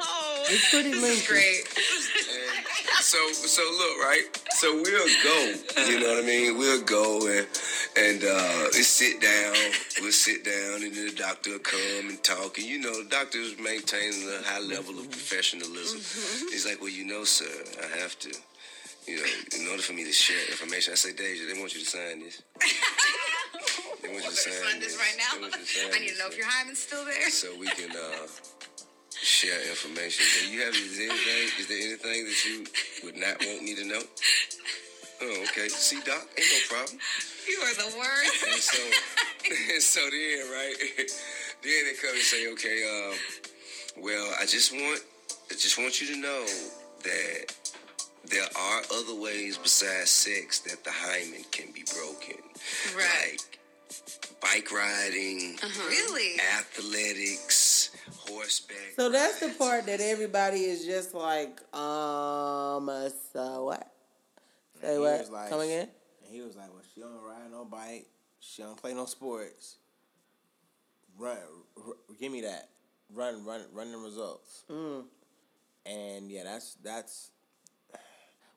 [0.50, 1.26] It's pretty lengthy.
[1.26, 1.62] Great.
[1.70, 2.58] And
[3.00, 5.54] so so look right so we'll go
[5.86, 7.46] you know what i mean we'll go and
[7.96, 9.54] and uh we sit down
[10.00, 13.08] we'll sit down and then the doctor will come and talk and you know the
[13.08, 15.98] doctor's maintaining a high level of professionalism
[16.50, 17.46] he's like well you know sir
[17.82, 18.30] i have to
[19.08, 19.24] you know
[19.60, 22.20] in order for me to share information i say deja they want you to sign
[22.20, 22.42] this
[24.02, 25.96] they want you to sign, this right They to sign now.
[25.96, 27.30] I need to know if your hymen's still there.
[27.30, 28.26] so we can uh,
[29.20, 30.24] share information.
[30.38, 31.48] Do you have is there anything?
[31.58, 32.56] Is there anything that you
[33.04, 34.02] would not want me to know?
[35.20, 35.68] Oh, okay.
[35.68, 36.98] See, Doc, ain't no problem.
[37.48, 38.44] You are the worst.
[38.46, 38.78] And so,
[39.74, 40.74] and so then, right?
[41.62, 45.02] then they come and say, okay, um, well, I just want,
[45.50, 46.46] I just want you to know
[47.02, 47.46] that
[48.30, 52.42] there are other ways besides sex that the hymen can be broken,
[52.96, 53.36] Right.
[53.38, 56.38] like bike riding, Really?
[56.58, 57.90] athletics,
[58.28, 58.92] horseback.
[58.96, 63.92] So that's the part that everybody is just like, um, uh, so what?
[64.80, 65.30] Say He what?
[65.30, 65.88] like- Come again?
[66.24, 68.06] And he was like, "Well, she don't ride no bike.
[68.40, 69.76] She don't play no sports.
[71.16, 71.38] Run,
[71.76, 72.68] r- give me that.
[73.12, 75.04] Run, run, run the results." Mm.
[75.86, 77.30] And yeah, that's that's.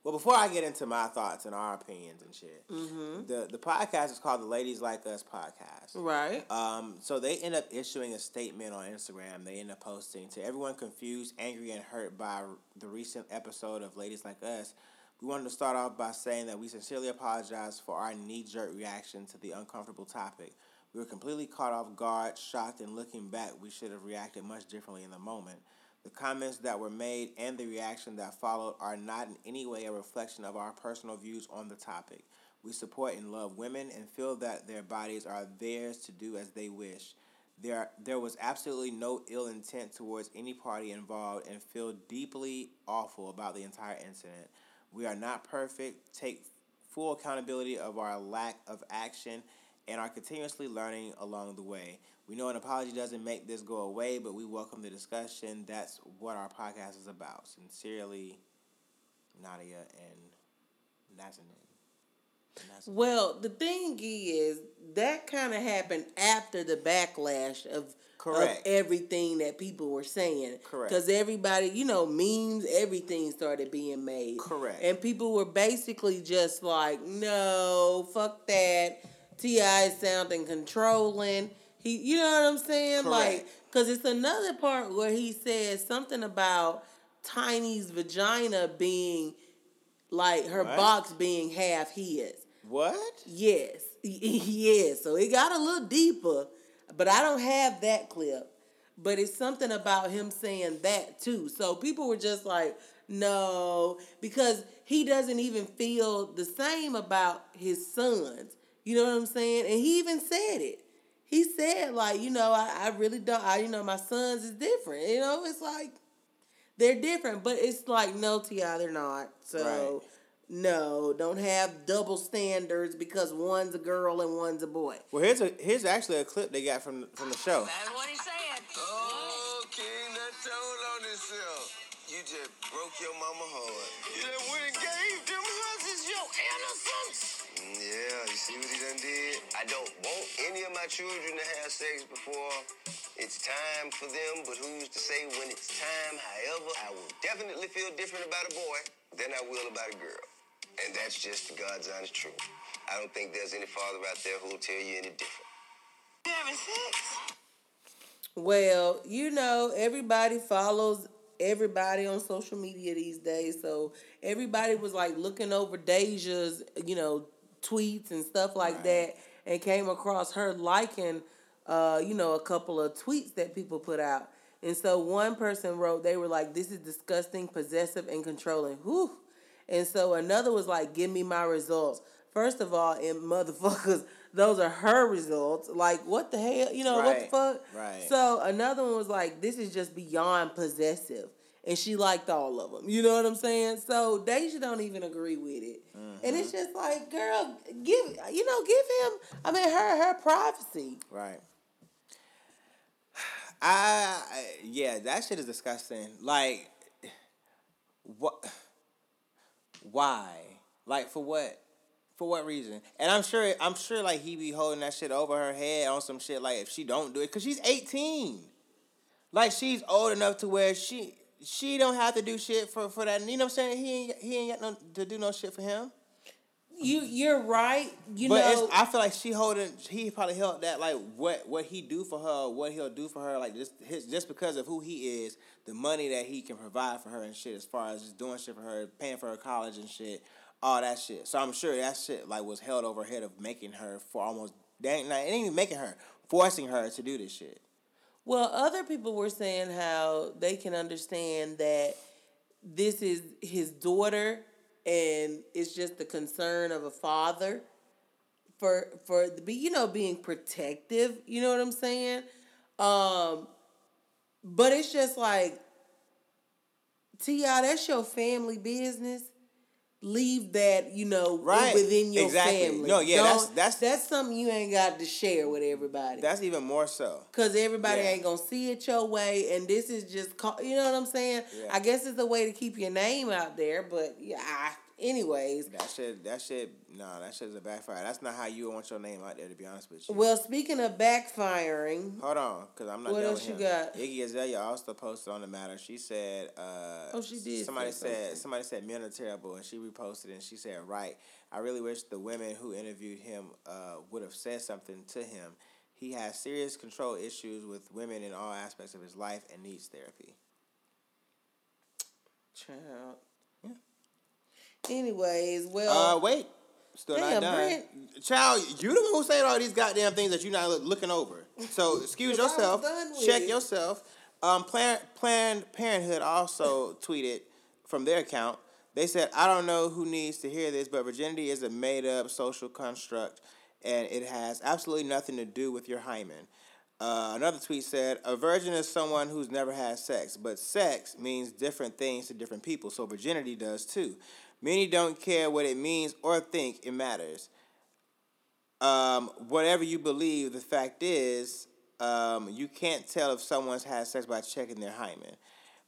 [0.04, 3.28] Well, before I get into my thoughts and our opinions and shit, Mm-hmm.
[3.28, 5.96] the the podcast is called the Ladies Like Us podcast.
[5.96, 6.50] Right.
[6.50, 9.46] Um, so they end up issuing a statement on Instagram.
[9.46, 12.42] They end up posting to everyone confused, angry, and hurt by
[12.80, 14.74] the recent episode of Ladies Like Us.
[15.22, 18.72] We wanted to start off by saying that we sincerely apologize for our knee jerk
[18.76, 20.54] reaction to the uncomfortable topic.
[20.96, 24.66] We were completely caught off guard, shocked, and looking back, we should have reacted much
[24.66, 25.60] differently in the moment.
[26.04, 29.86] The comments that were made and the reaction that followed are not in any way
[29.86, 32.24] a reflection of our personal views on the topic.
[32.64, 36.52] We support and love women and feel that their bodies are theirs to do as
[36.52, 37.14] they wish.
[37.62, 43.30] There, there was absolutely no ill intent towards any party involved and feel deeply awful
[43.30, 44.50] about the entire incident.
[44.92, 46.14] We are not perfect.
[46.18, 46.44] Take
[46.90, 49.44] full accountability of our lack of action
[49.88, 52.00] and are continuously learning along the way.
[52.28, 55.66] We know an apology doesn't make this go away, but we welcome the discussion.
[55.68, 57.48] That's what our podcast is about.
[57.48, 58.40] Sincerely,
[59.42, 61.62] Nadia and Nazanin.
[62.86, 64.60] Well, the thing is,
[64.96, 68.60] that kind of happened after the backlash of, Correct.
[68.60, 70.58] of everything that people were saying.
[70.64, 70.90] Correct.
[70.90, 74.38] Because everybody, you know, memes, everything started being made.
[74.40, 74.82] Correct.
[74.84, 79.00] And people were basically just like, no, fuck that.
[79.38, 79.84] T.I.
[79.84, 81.50] is sounding controlling.
[81.84, 83.06] He, you know what I'm saying?
[83.06, 86.84] Like, because it's another part where he says something about
[87.24, 89.34] Tiny's vagina being
[90.10, 90.78] like her What?
[90.78, 92.34] box being half his.
[92.68, 92.96] What?
[93.26, 95.04] Yes, yes.
[95.04, 96.48] So it got a little deeper,
[96.96, 98.48] but I don't have that clip.
[98.98, 101.50] But it's something about him saying that too.
[101.50, 107.92] So people were just like, no, because he doesn't even feel the same about his
[107.94, 108.56] sons.
[108.84, 109.66] You know what I'm saying?
[109.66, 110.80] And he even said it.
[111.32, 114.52] He said, like, you know, I, I really don't, I, you know, my sons is
[114.52, 115.08] different.
[115.08, 115.92] You know, it's like,
[116.78, 119.30] they're different, but it's like, no, T.I., they're not.
[119.40, 120.10] So, Right.
[120.50, 124.98] no, don't have double standards because one's a girl and one's a boy.
[125.12, 127.64] Well, here's a here's actually a clip they got from from the show.
[127.64, 128.62] That's what he said.
[128.78, 131.81] Oh, King, that told on himself.
[132.12, 133.88] You just broke your mama heart.
[134.12, 137.48] You done went and gave them hussies your innocence.
[137.56, 139.40] Mm, Yeah, you see what he done did?
[139.56, 142.52] I don't want any of my children to have sex before
[143.16, 146.20] it's time for them, but who's to say when it's time?
[146.20, 148.80] However, I will definitely feel different about a boy
[149.16, 150.26] than I will about a girl.
[150.84, 152.36] And that's just the God's honest truth.
[152.92, 155.48] I don't think there's any father out there who will tell you any different.
[156.28, 156.96] Having sex?
[158.36, 161.08] Well, you know, everybody follows
[161.42, 163.62] everybody on social media these days.
[163.62, 167.26] So everybody was like looking over Deja's, you know,
[167.62, 171.22] tweets and stuff like that and came across her liking
[171.66, 174.30] uh, you know, a couple of tweets that people put out.
[174.64, 178.76] And so one person wrote, they were like, This is disgusting, possessive, and controlling.
[178.78, 179.18] Whew.
[179.70, 182.02] And so another was like, Give me my results.
[182.34, 185.70] First of all, and motherfuckers, those are her results.
[185.70, 186.74] Like, what the hell?
[186.74, 187.62] You know, what the fuck?
[187.74, 188.06] right.
[188.08, 191.30] So another one was like, This is just beyond possessive.
[191.66, 192.90] And she liked all of them.
[192.90, 193.82] You know what I'm saying?
[193.86, 195.82] So Deja don't even agree with it.
[195.94, 196.36] And mm-hmm.
[196.36, 199.12] it's just like, girl, give you know, give him
[199.46, 201.00] I mean her her privacy.
[201.12, 201.40] Right.
[203.62, 206.08] I- yeah, that shit is disgusting.
[206.22, 206.68] Like,
[208.04, 208.44] what?
[209.84, 210.30] Why?
[210.86, 211.61] Like for what?
[212.22, 212.82] For what reason?
[213.00, 216.02] And I'm sure I'm sure like he be holding that shit over her head on
[216.02, 216.40] some shit.
[216.40, 218.38] Like if she don't do it, cause she's 18.
[219.32, 223.06] Like she's old enough to where she she don't have to do shit for for
[223.06, 223.22] that.
[223.22, 223.78] You know what I'm saying?
[223.84, 225.92] He ain't he ain't got no to do no shit for him.
[226.80, 227.92] You you're right.
[228.14, 229.72] You but know I feel like she holding.
[229.90, 233.24] He probably held that like what what he do for her, what he'll do for
[233.24, 236.56] her, like just his just because of who he is, the money that he can
[236.56, 239.30] provide for her and shit, as far as just doing shit for her, paying for
[239.30, 240.24] her college and shit,
[240.64, 241.28] all that shit.
[241.28, 244.54] So I'm sure that shit like was held over head of making her for almost
[244.82, 245.96] dang, not, it ain't even making her,
[246.30, 247.62] forcing her to do this shit.
[248.26, 251.96] Well, other people were saying how they can understand that
[252.64, 254.42] this is his daughter
[254.86, 257.62] and it's just the concern of a father
[258.60, 262.24] for for the you know being protective, you know what I'm saying?
[262.78, 263.48] Um
[264.44, 265.60] but it's just like
[267.20, 269.22] T.I., that's your family business.
[270.04, 271.76] Leave that, you know, Right.
[271.76, 272.60] within your Exactly.
[272.70, 272.88] family.
[272.90, 276.20] No, yeah, that's- Don't- that's- that's something you ain't got to share with everybody.
[276.22, 277.24] That's even more so.
[277.32, 278.10] Cause everybody Yeah.
[278.10, 281.06] ain't gonna see it your way, and this is just call, you know what I'm
[281.06, 281.44] saying.
[281.56, 281.68] Yeah.
[281.70, 284.40] I guess it's a way to keep your name out there, but yeah.
[284.42, 288.04] I- Anyways, That shit, that shit, no, that shit is a backfire.
[288.04, 289.48] That's not how you want your name out there.
[289.48, 290.14] To be honest with you.
[290.14, 293.96] well, speaking of backfiring, Hold on, cause I'm not What else with you got?
[293.96, 295.78] Iggy Azalea also posted on the matter.
[295.80, 299.78] She said, uh, Oh, she did Somebody said somebody said men are terrible, and she
[299.78, 301.18] reposted and she said, right.
[301.52, 305.54] I really wish the women who interviewed him uh, would have said something to him.
[305.94, 309.88] He has serious control issues with women in all aspects of his life and needs
[309.88, 310.36] therapy.
[312.56, 313.18] child.
[314.90, 316.48] Anyways, well, Uh, wait.
[316.96, 317.56] Still Damn, not done.
[317.56, 318.24] Brent.
[318.24, 321.46] Child, you the one who saying all these goddamn things that you're not looking over.
[321.70, 322.84] So excuse yourself.
[323.26, 323.50] Check it.
[323.50, 324.04] yourself.
[324.44, 327.42] Um, Planned, Planned Parenthood also tweeted
[327.88, 328.60] from their account.
[328.94, 332.06] They said, I don't know who needs to hear this, but virginity is a made
[332.06, 333.40] up social construct
[333.84, 336.48] and it has absolutely nothing to do with your hymen.
[337.00, 341.52] Uh, another tweet said, A virgin is someone who's never had sex, but sex means
[341.52, 344.16] different things to different people, so virginity does too.
[344.62, 347.50] Many don't care what it means or think it matters.
[348.80, 351.68] Um, whatever you believe, the fact is,
[352.00, 355.36] um, you can't tell if someone's had sex by checking their hymen.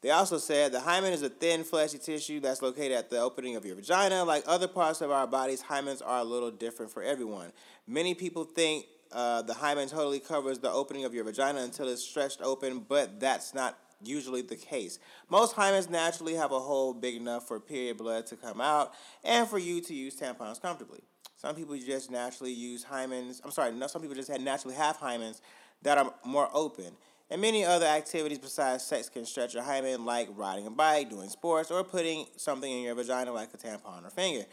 [0.01, 3.55] They also said the hymen is a thin, fleshy tissue that's located at the opening
[3.55, 4.23] of your vagina.
[4.25, 7.53] Like other parts of our bodies, hymens are a little different for everyone.
[7.87, 12.03] Many people think uh, the hymen totally covers the opening of your vagina until it's
[12.03, 14.99] stretched open, but that's not usually the case.
[15.29, 19.47] Most hymens naturally have a hole big enough for period blood to come out and
[19.47, 21.01] for you to use tampons comfortably.
[21.37, 23.41] Some people just naturally use hymens.
[23.43, 25.41] I'm sorry, no, some people just naturally have hymens
[25.81, 26.93] that are more open.
[27.29, 31.29] And many other activities besides sex can stretch your hymen, like riding a bike, doing
[31.29, 34.45] sports, or putting something in your vagina like a tampon or finger.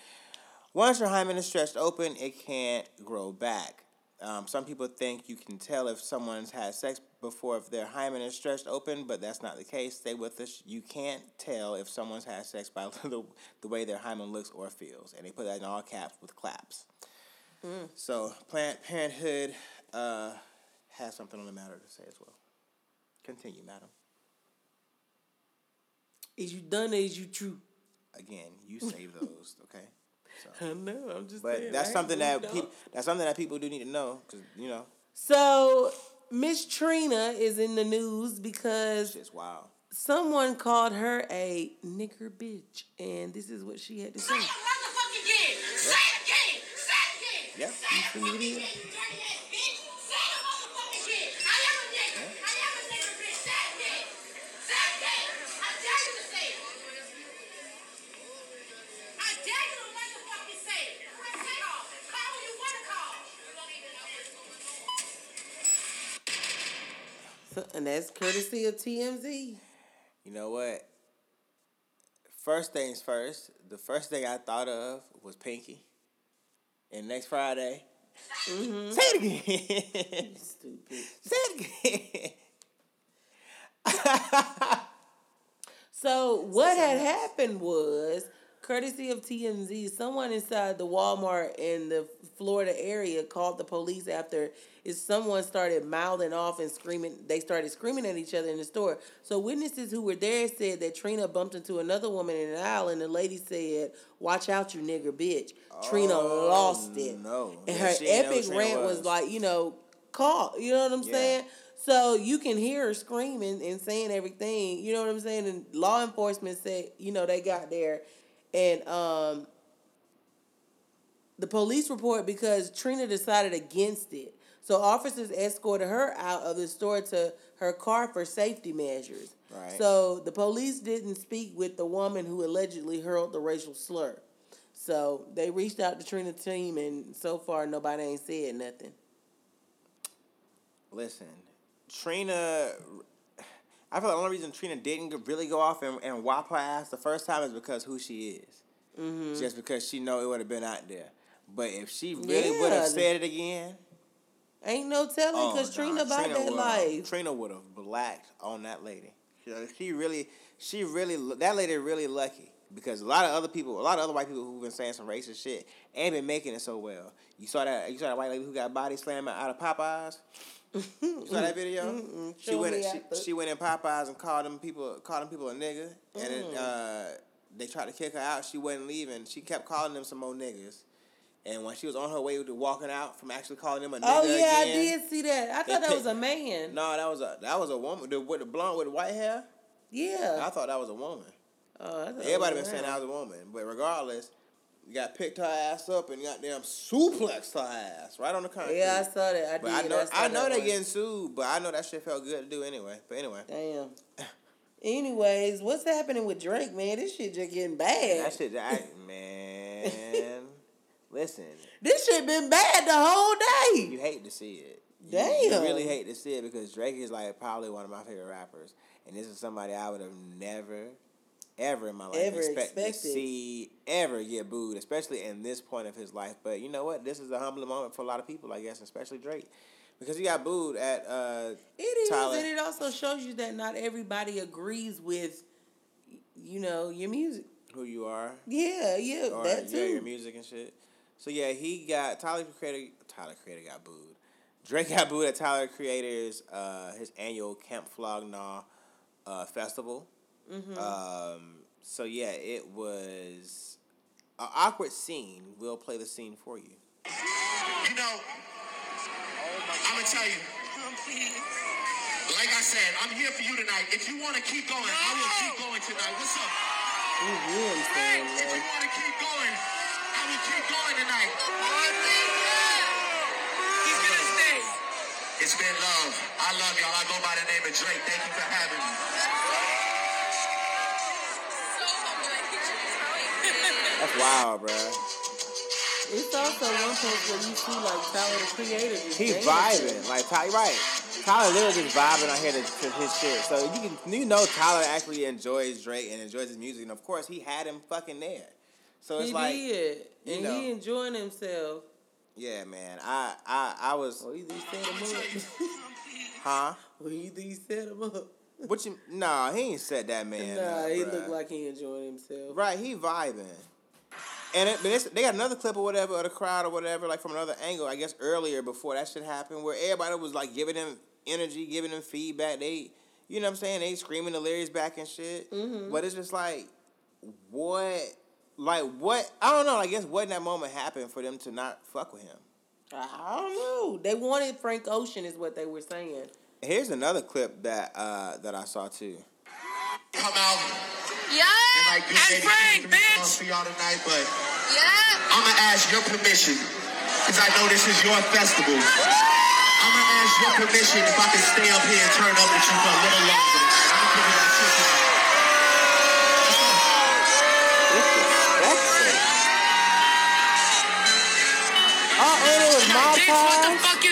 [0.72, 3.84] Once your hymen is stretched open, it can't grow back.
[4.22, 8.20] Um, some people think you can tell if someone's had sex before if their hymen
[8.20, 9.96] is stretched open, but that's not the case.
[9.96, 10.62] Stay with us.
[10.66, 13.24] You can't tell if someone's had sex by the,
[13.62, 15.14] the way their hymen looks or feels.
[15.16, 16.84] And they put that in all caps with claps.
[17.94, 19.54] So Planned Parenthood
[19.92, 20.32] uh,
[20.90, 22.34] has something on the matter to say as well.
[23.24, 23.88] Continue, madam.
[26.36, 27.58] Is you done is you true?
[28.18, 29.84] Again, you save those, okay?
[30.42, 31.10] So, I know.
[31.16, 31.42] I'm just.
[31.42, 33.90] but saying, that's I something that moved people that's something that people do need to
[33.90, 35.90] know because you know So
[36.30, 39.64] Miss Trina is in the news because shit's wild.
[39.90, 44.34] someone called her a nigger bitch, and this is what she had to say.
[44.34, 44.40] Say it
[45.24, 45.56] again.
[45.76, 46.62] Say it again.
[46.76, 47.60] Say it again.
[47.60, 47.70] Yep.
[47.70, 48.89] Say it motherfucking again,
[67.94, 69.56] that's courtesy of TMZ.
[70.24, 70.86] You know what?
[72.44, 73.50] First things first.
[73.68, 75.84] The first thing I thought of was Pinky.
[76.92, 77.84] And next Friday,
[78.50, 78.90] Mm-hmm.
[78.90, 80.36] say it again.
[80.36, 80.98] Stupid.
[81.22, 82.32] say it
[83.86, 84.80] again.
[85.92, 88.24] So what had happened was,
[88.70, 92.06] courtesy of TMZ, someone inside the Walmart in the
[92.38, 94.52] Florida area called the police after
[94.84, 97.16] is someone started mouthing off and screaming.
[97.26, 99.00] They started screaming at each other in the store.
[99.24, 102.90] So witnesses who were there said that Trina bumped into another woman in an aisle,
[102.90, 105.52] and the lady said, "Watch out, you nigger bitch."
[105.82, 107.54] Trina Oh, lost it, no.
[107.66, 109.04] and Yeah, her epic rant was was.
[109.04, 109.74] like, you know,
[110.12, 110.54] call.
[110.56, 111.12] You know what I'm Yeah.
[111.12, 111.44] saying?
[111.84, 114.78] So you can hear her screaming and saying everything.
[114.78, 115.46] You know what I'm saying?
[115.48, 118.02] And law enforcement said, you know, they got there,
[118.52, 119.46] and um,
[121.38, 124.34] the police report because Trina decided against it.
[124.62, 129.34] So officers escorted her out of the store to her car for safety measures.
[129.50, 129.72] Right.
[129.78, 134.16] So the police didn't speak with the woman who allegedly hurled the racial slur.
[134.72, 138.92] So they reached out to Trina's team, and so far nobody ain't said nothing.
[140.90, 141.26] Listen,
[141.88, 142.72] Trina.
[143.92, 146.56] I feel like the only reason Trina didn't really go off and, and whop her
[146.56, 148.62] ass the first time is because who she is.
[148.98, 149.38] Mm-hmm.
[149.38, 151.10] Just because she know it would have been out there.
[151.54, 153.74] But if she really would have said it again,
[154.64, 157.08] Ain't no telling oh, because nah, Trina about that life.
[157.08, 159.12] Trina would have blacked on that lady.
[159.44, 163.80] She- She really, she really, that lady really lucky because a lot of other people,
[163.80, 166.54] a lot of other white people who've been saying some racist shit ain't been making
[166.54, 167.12] it so well.
[167.38, 167.90] You saw that?
[167.90, 170.18] You saw that white lady who got body slammed out of Popeyes.
[170.74, 172.34] You saw that video?
[172.38, 172.76] She Show went.
[172.76, 174.94] me She, she went in Popeyes and called them people.
[175.02, 176.52] Called them people a nigga, and Mm.
[176.52, 177.04] it, uh,
[177.56, 178.44] they tried to kick her out.
[178.44, 179.24] She wasn't leaving.
[179.24, 180.76] She kept calling them some more niggas.
[181.44, 183.98] And when she was on her way to walking out from actually calling them a
[183.98, 184.64] nigga Oh yeah, again, I
[184.98, 185.50] did see that.
[185.50, 186.74] I thought that pick- was a man.
[186.74, 189.14] No, that was a that was a woman the, with the blonde with the white
[189.14, 189.44] hair.
[189.90, 190.40] Yeah.
[190.46, 191.24] I thought that was a woman.
[191.80, 194.30] Oh, I Everybody been saying that was a woman, but regardless,
[194.86, 197.60] you got picked her ass up and goddamn suplexed her
[198.04, 198.78] ass right on the concrete.
[198.78, 199.54] Yeah, I saw that.
[199.54, 199.84] I But did.
[199.86, 202.50] I know saw I know they getting sued, but I know that shit felt good
[202.50, 202.98] to do anyway.
[203.08, 203.90] But anyway, Damn.
[204.82, 206.96] Anyways, what's happening with Drake, man?
[206.96, 208.24] This shit just getting bad.
[208.24, 210.42] that shit, I, man.
[211.10, 211.44] listen,
[211.82, 213.92] This shit been bad the whole day.
[213.92, 214.82] you hate to see it.
[215.02, 215.62] You- You, Damn.
[215.62, 218.72] really hate to see it because Drake is like probably one of my favorite rappers,
[219.06, 220.86] and this is somebody I would have never,
[221.60, 225.86] ever in my life Ever expect to see ever get booed, especially in this point
[225.86, 226.34] of his life.
[226.42, 227.04] But you know what?
[227.04, 229.46] This is a humbling moment for a lot of people, I guess, especially Drake,
[229.98, 232.36] because he got booed at uh, It is, Tyler.
[232.38, 235.44] and it also shows you that not everybody agrees with,
[236.34, 237.44] you know, your music.
[237.74, 238.32] who you are.
[238.46, 239.76] Yeah, yeah, or that too.
[239.78, 240.74] yeah, your music and shit.
[241.18, 242.92] So yeah, he got Tyler Creator.
[243.06, 244.16] Tyler Creator got booed.
[244.66, 248.62] Drake got booed at Tyler Creator's uh, his annual Camp Flog Gnaw
[249.26, 250.06] uh, festival.
[250.50, 250.78] Mm-hmm.
[250.78, 253.78] Um, so yeah, it was
[254.38, 255.54] an awkward scene.
[255.58, 256.74] We'll play the scene for you.
[257.06, 258.14] You know,
[259.86, 260.42] I'm gonna tell you.
[262.34, 263.90] Like I said, I'm here for you tonight.
[263.90, 266.14] If you want to keep going, I will keep going tonight.
[266.18, 266.50] What's up?
[267.20, 271.30] He really saying, If you want to keep going, I will keep going tonight.
[273.86, 274.58] He's gonna stay.
[275.42, 276.12] It's been love.
[276.42, 276.94] I love y'all.
[276.94, 278.02] I go by the name of Drake.
[278.02, 279.89] Thank you for having me.
[284.20, 284.74] Wild, bro.
[286.12, 288.94] It's also one place where you see like Tyler the Creator.
[288.96, 290.78] just He vibing like Tyler, right?
[291.24, 293.38] Tyler literally just vibing out here to, to his shit.
[293.42, 297.04] So you can you know Tyler actually enjoys Drake and enjoys his music, and of
[297.04, 298.48] course he had him fucking there.
[299.00, 300.52] So it's He like, did, and know.
[300.60, 301.84] he enjoying himself.
[302.36, 302.98] yeah, man.
[303.04, 305.42] I I I was, Or either he set him up,
[306.42, 306.74] huh?
[307.04, 308.26] or either he set him up.
[308.66, 308.98] What you?
[309.10, 310.56] Nah, he ain't set that man.
[310.56, 311.12] nah, up, he bruh.
[311.12, 312.56] looked like he enjoying himself.
[312.56, 313.46] Right, he vibing.
[314.54, 317.06] And it, but it's, they got another clip or whatever of the crowd or whatever,
[317.06, 317.86] like from another angle.
[317.86, 321.90] I guess earlier before that shit happened, where everybody was like giving him energy, giving
[321.90, 322.58] him feedback.
[322.58, 322.90] They,
[323.28, 323.80] you know what I'm saying?
[323.80, 325.50] They screaming the lyrics back and shit.
[325.52, 325.92] Mm-hmm.
[325.92, 326.66] But it's just like,
[327.50, 328.00] what?
[328.56, 329.30] Like what?
[329.40, 329.76] I don't know.
[329.76, 332.36] I guess what in that moment happened for them to not fuck with him.
[332.92, 333.98] I don't know.
[334.02, 336.26] They wanted Frank Ocean, is what they were saying.
[336.60, 339.16] Here's another clip that uh, that I saw too.
[340.12, 340.58] Come out
[341.30, 341.46] Yeah.
[341.46, 343.38] and like do And maybe Frank, two, bitch.
[343.38, 344.18] for y'all tonight, but
[344.74, 344.82] Yeah.
[345.30, 348.74] I'm gonna ask your permission because I know this is your festival.
[348.74, 352.66] I'm gonna ask your permission if I can stay up here and turn up with
[352.66, 353.60] you for a little longer.
[353.62, 353.94] tonight.
[353.94, 355.06] I'm gonna give you that shit tonight.
[357.90, 359.18] Disrespectful.
[362.20, 363.78] Oh, it was my Bitch, what the time.
[363.78, 364.02] fuck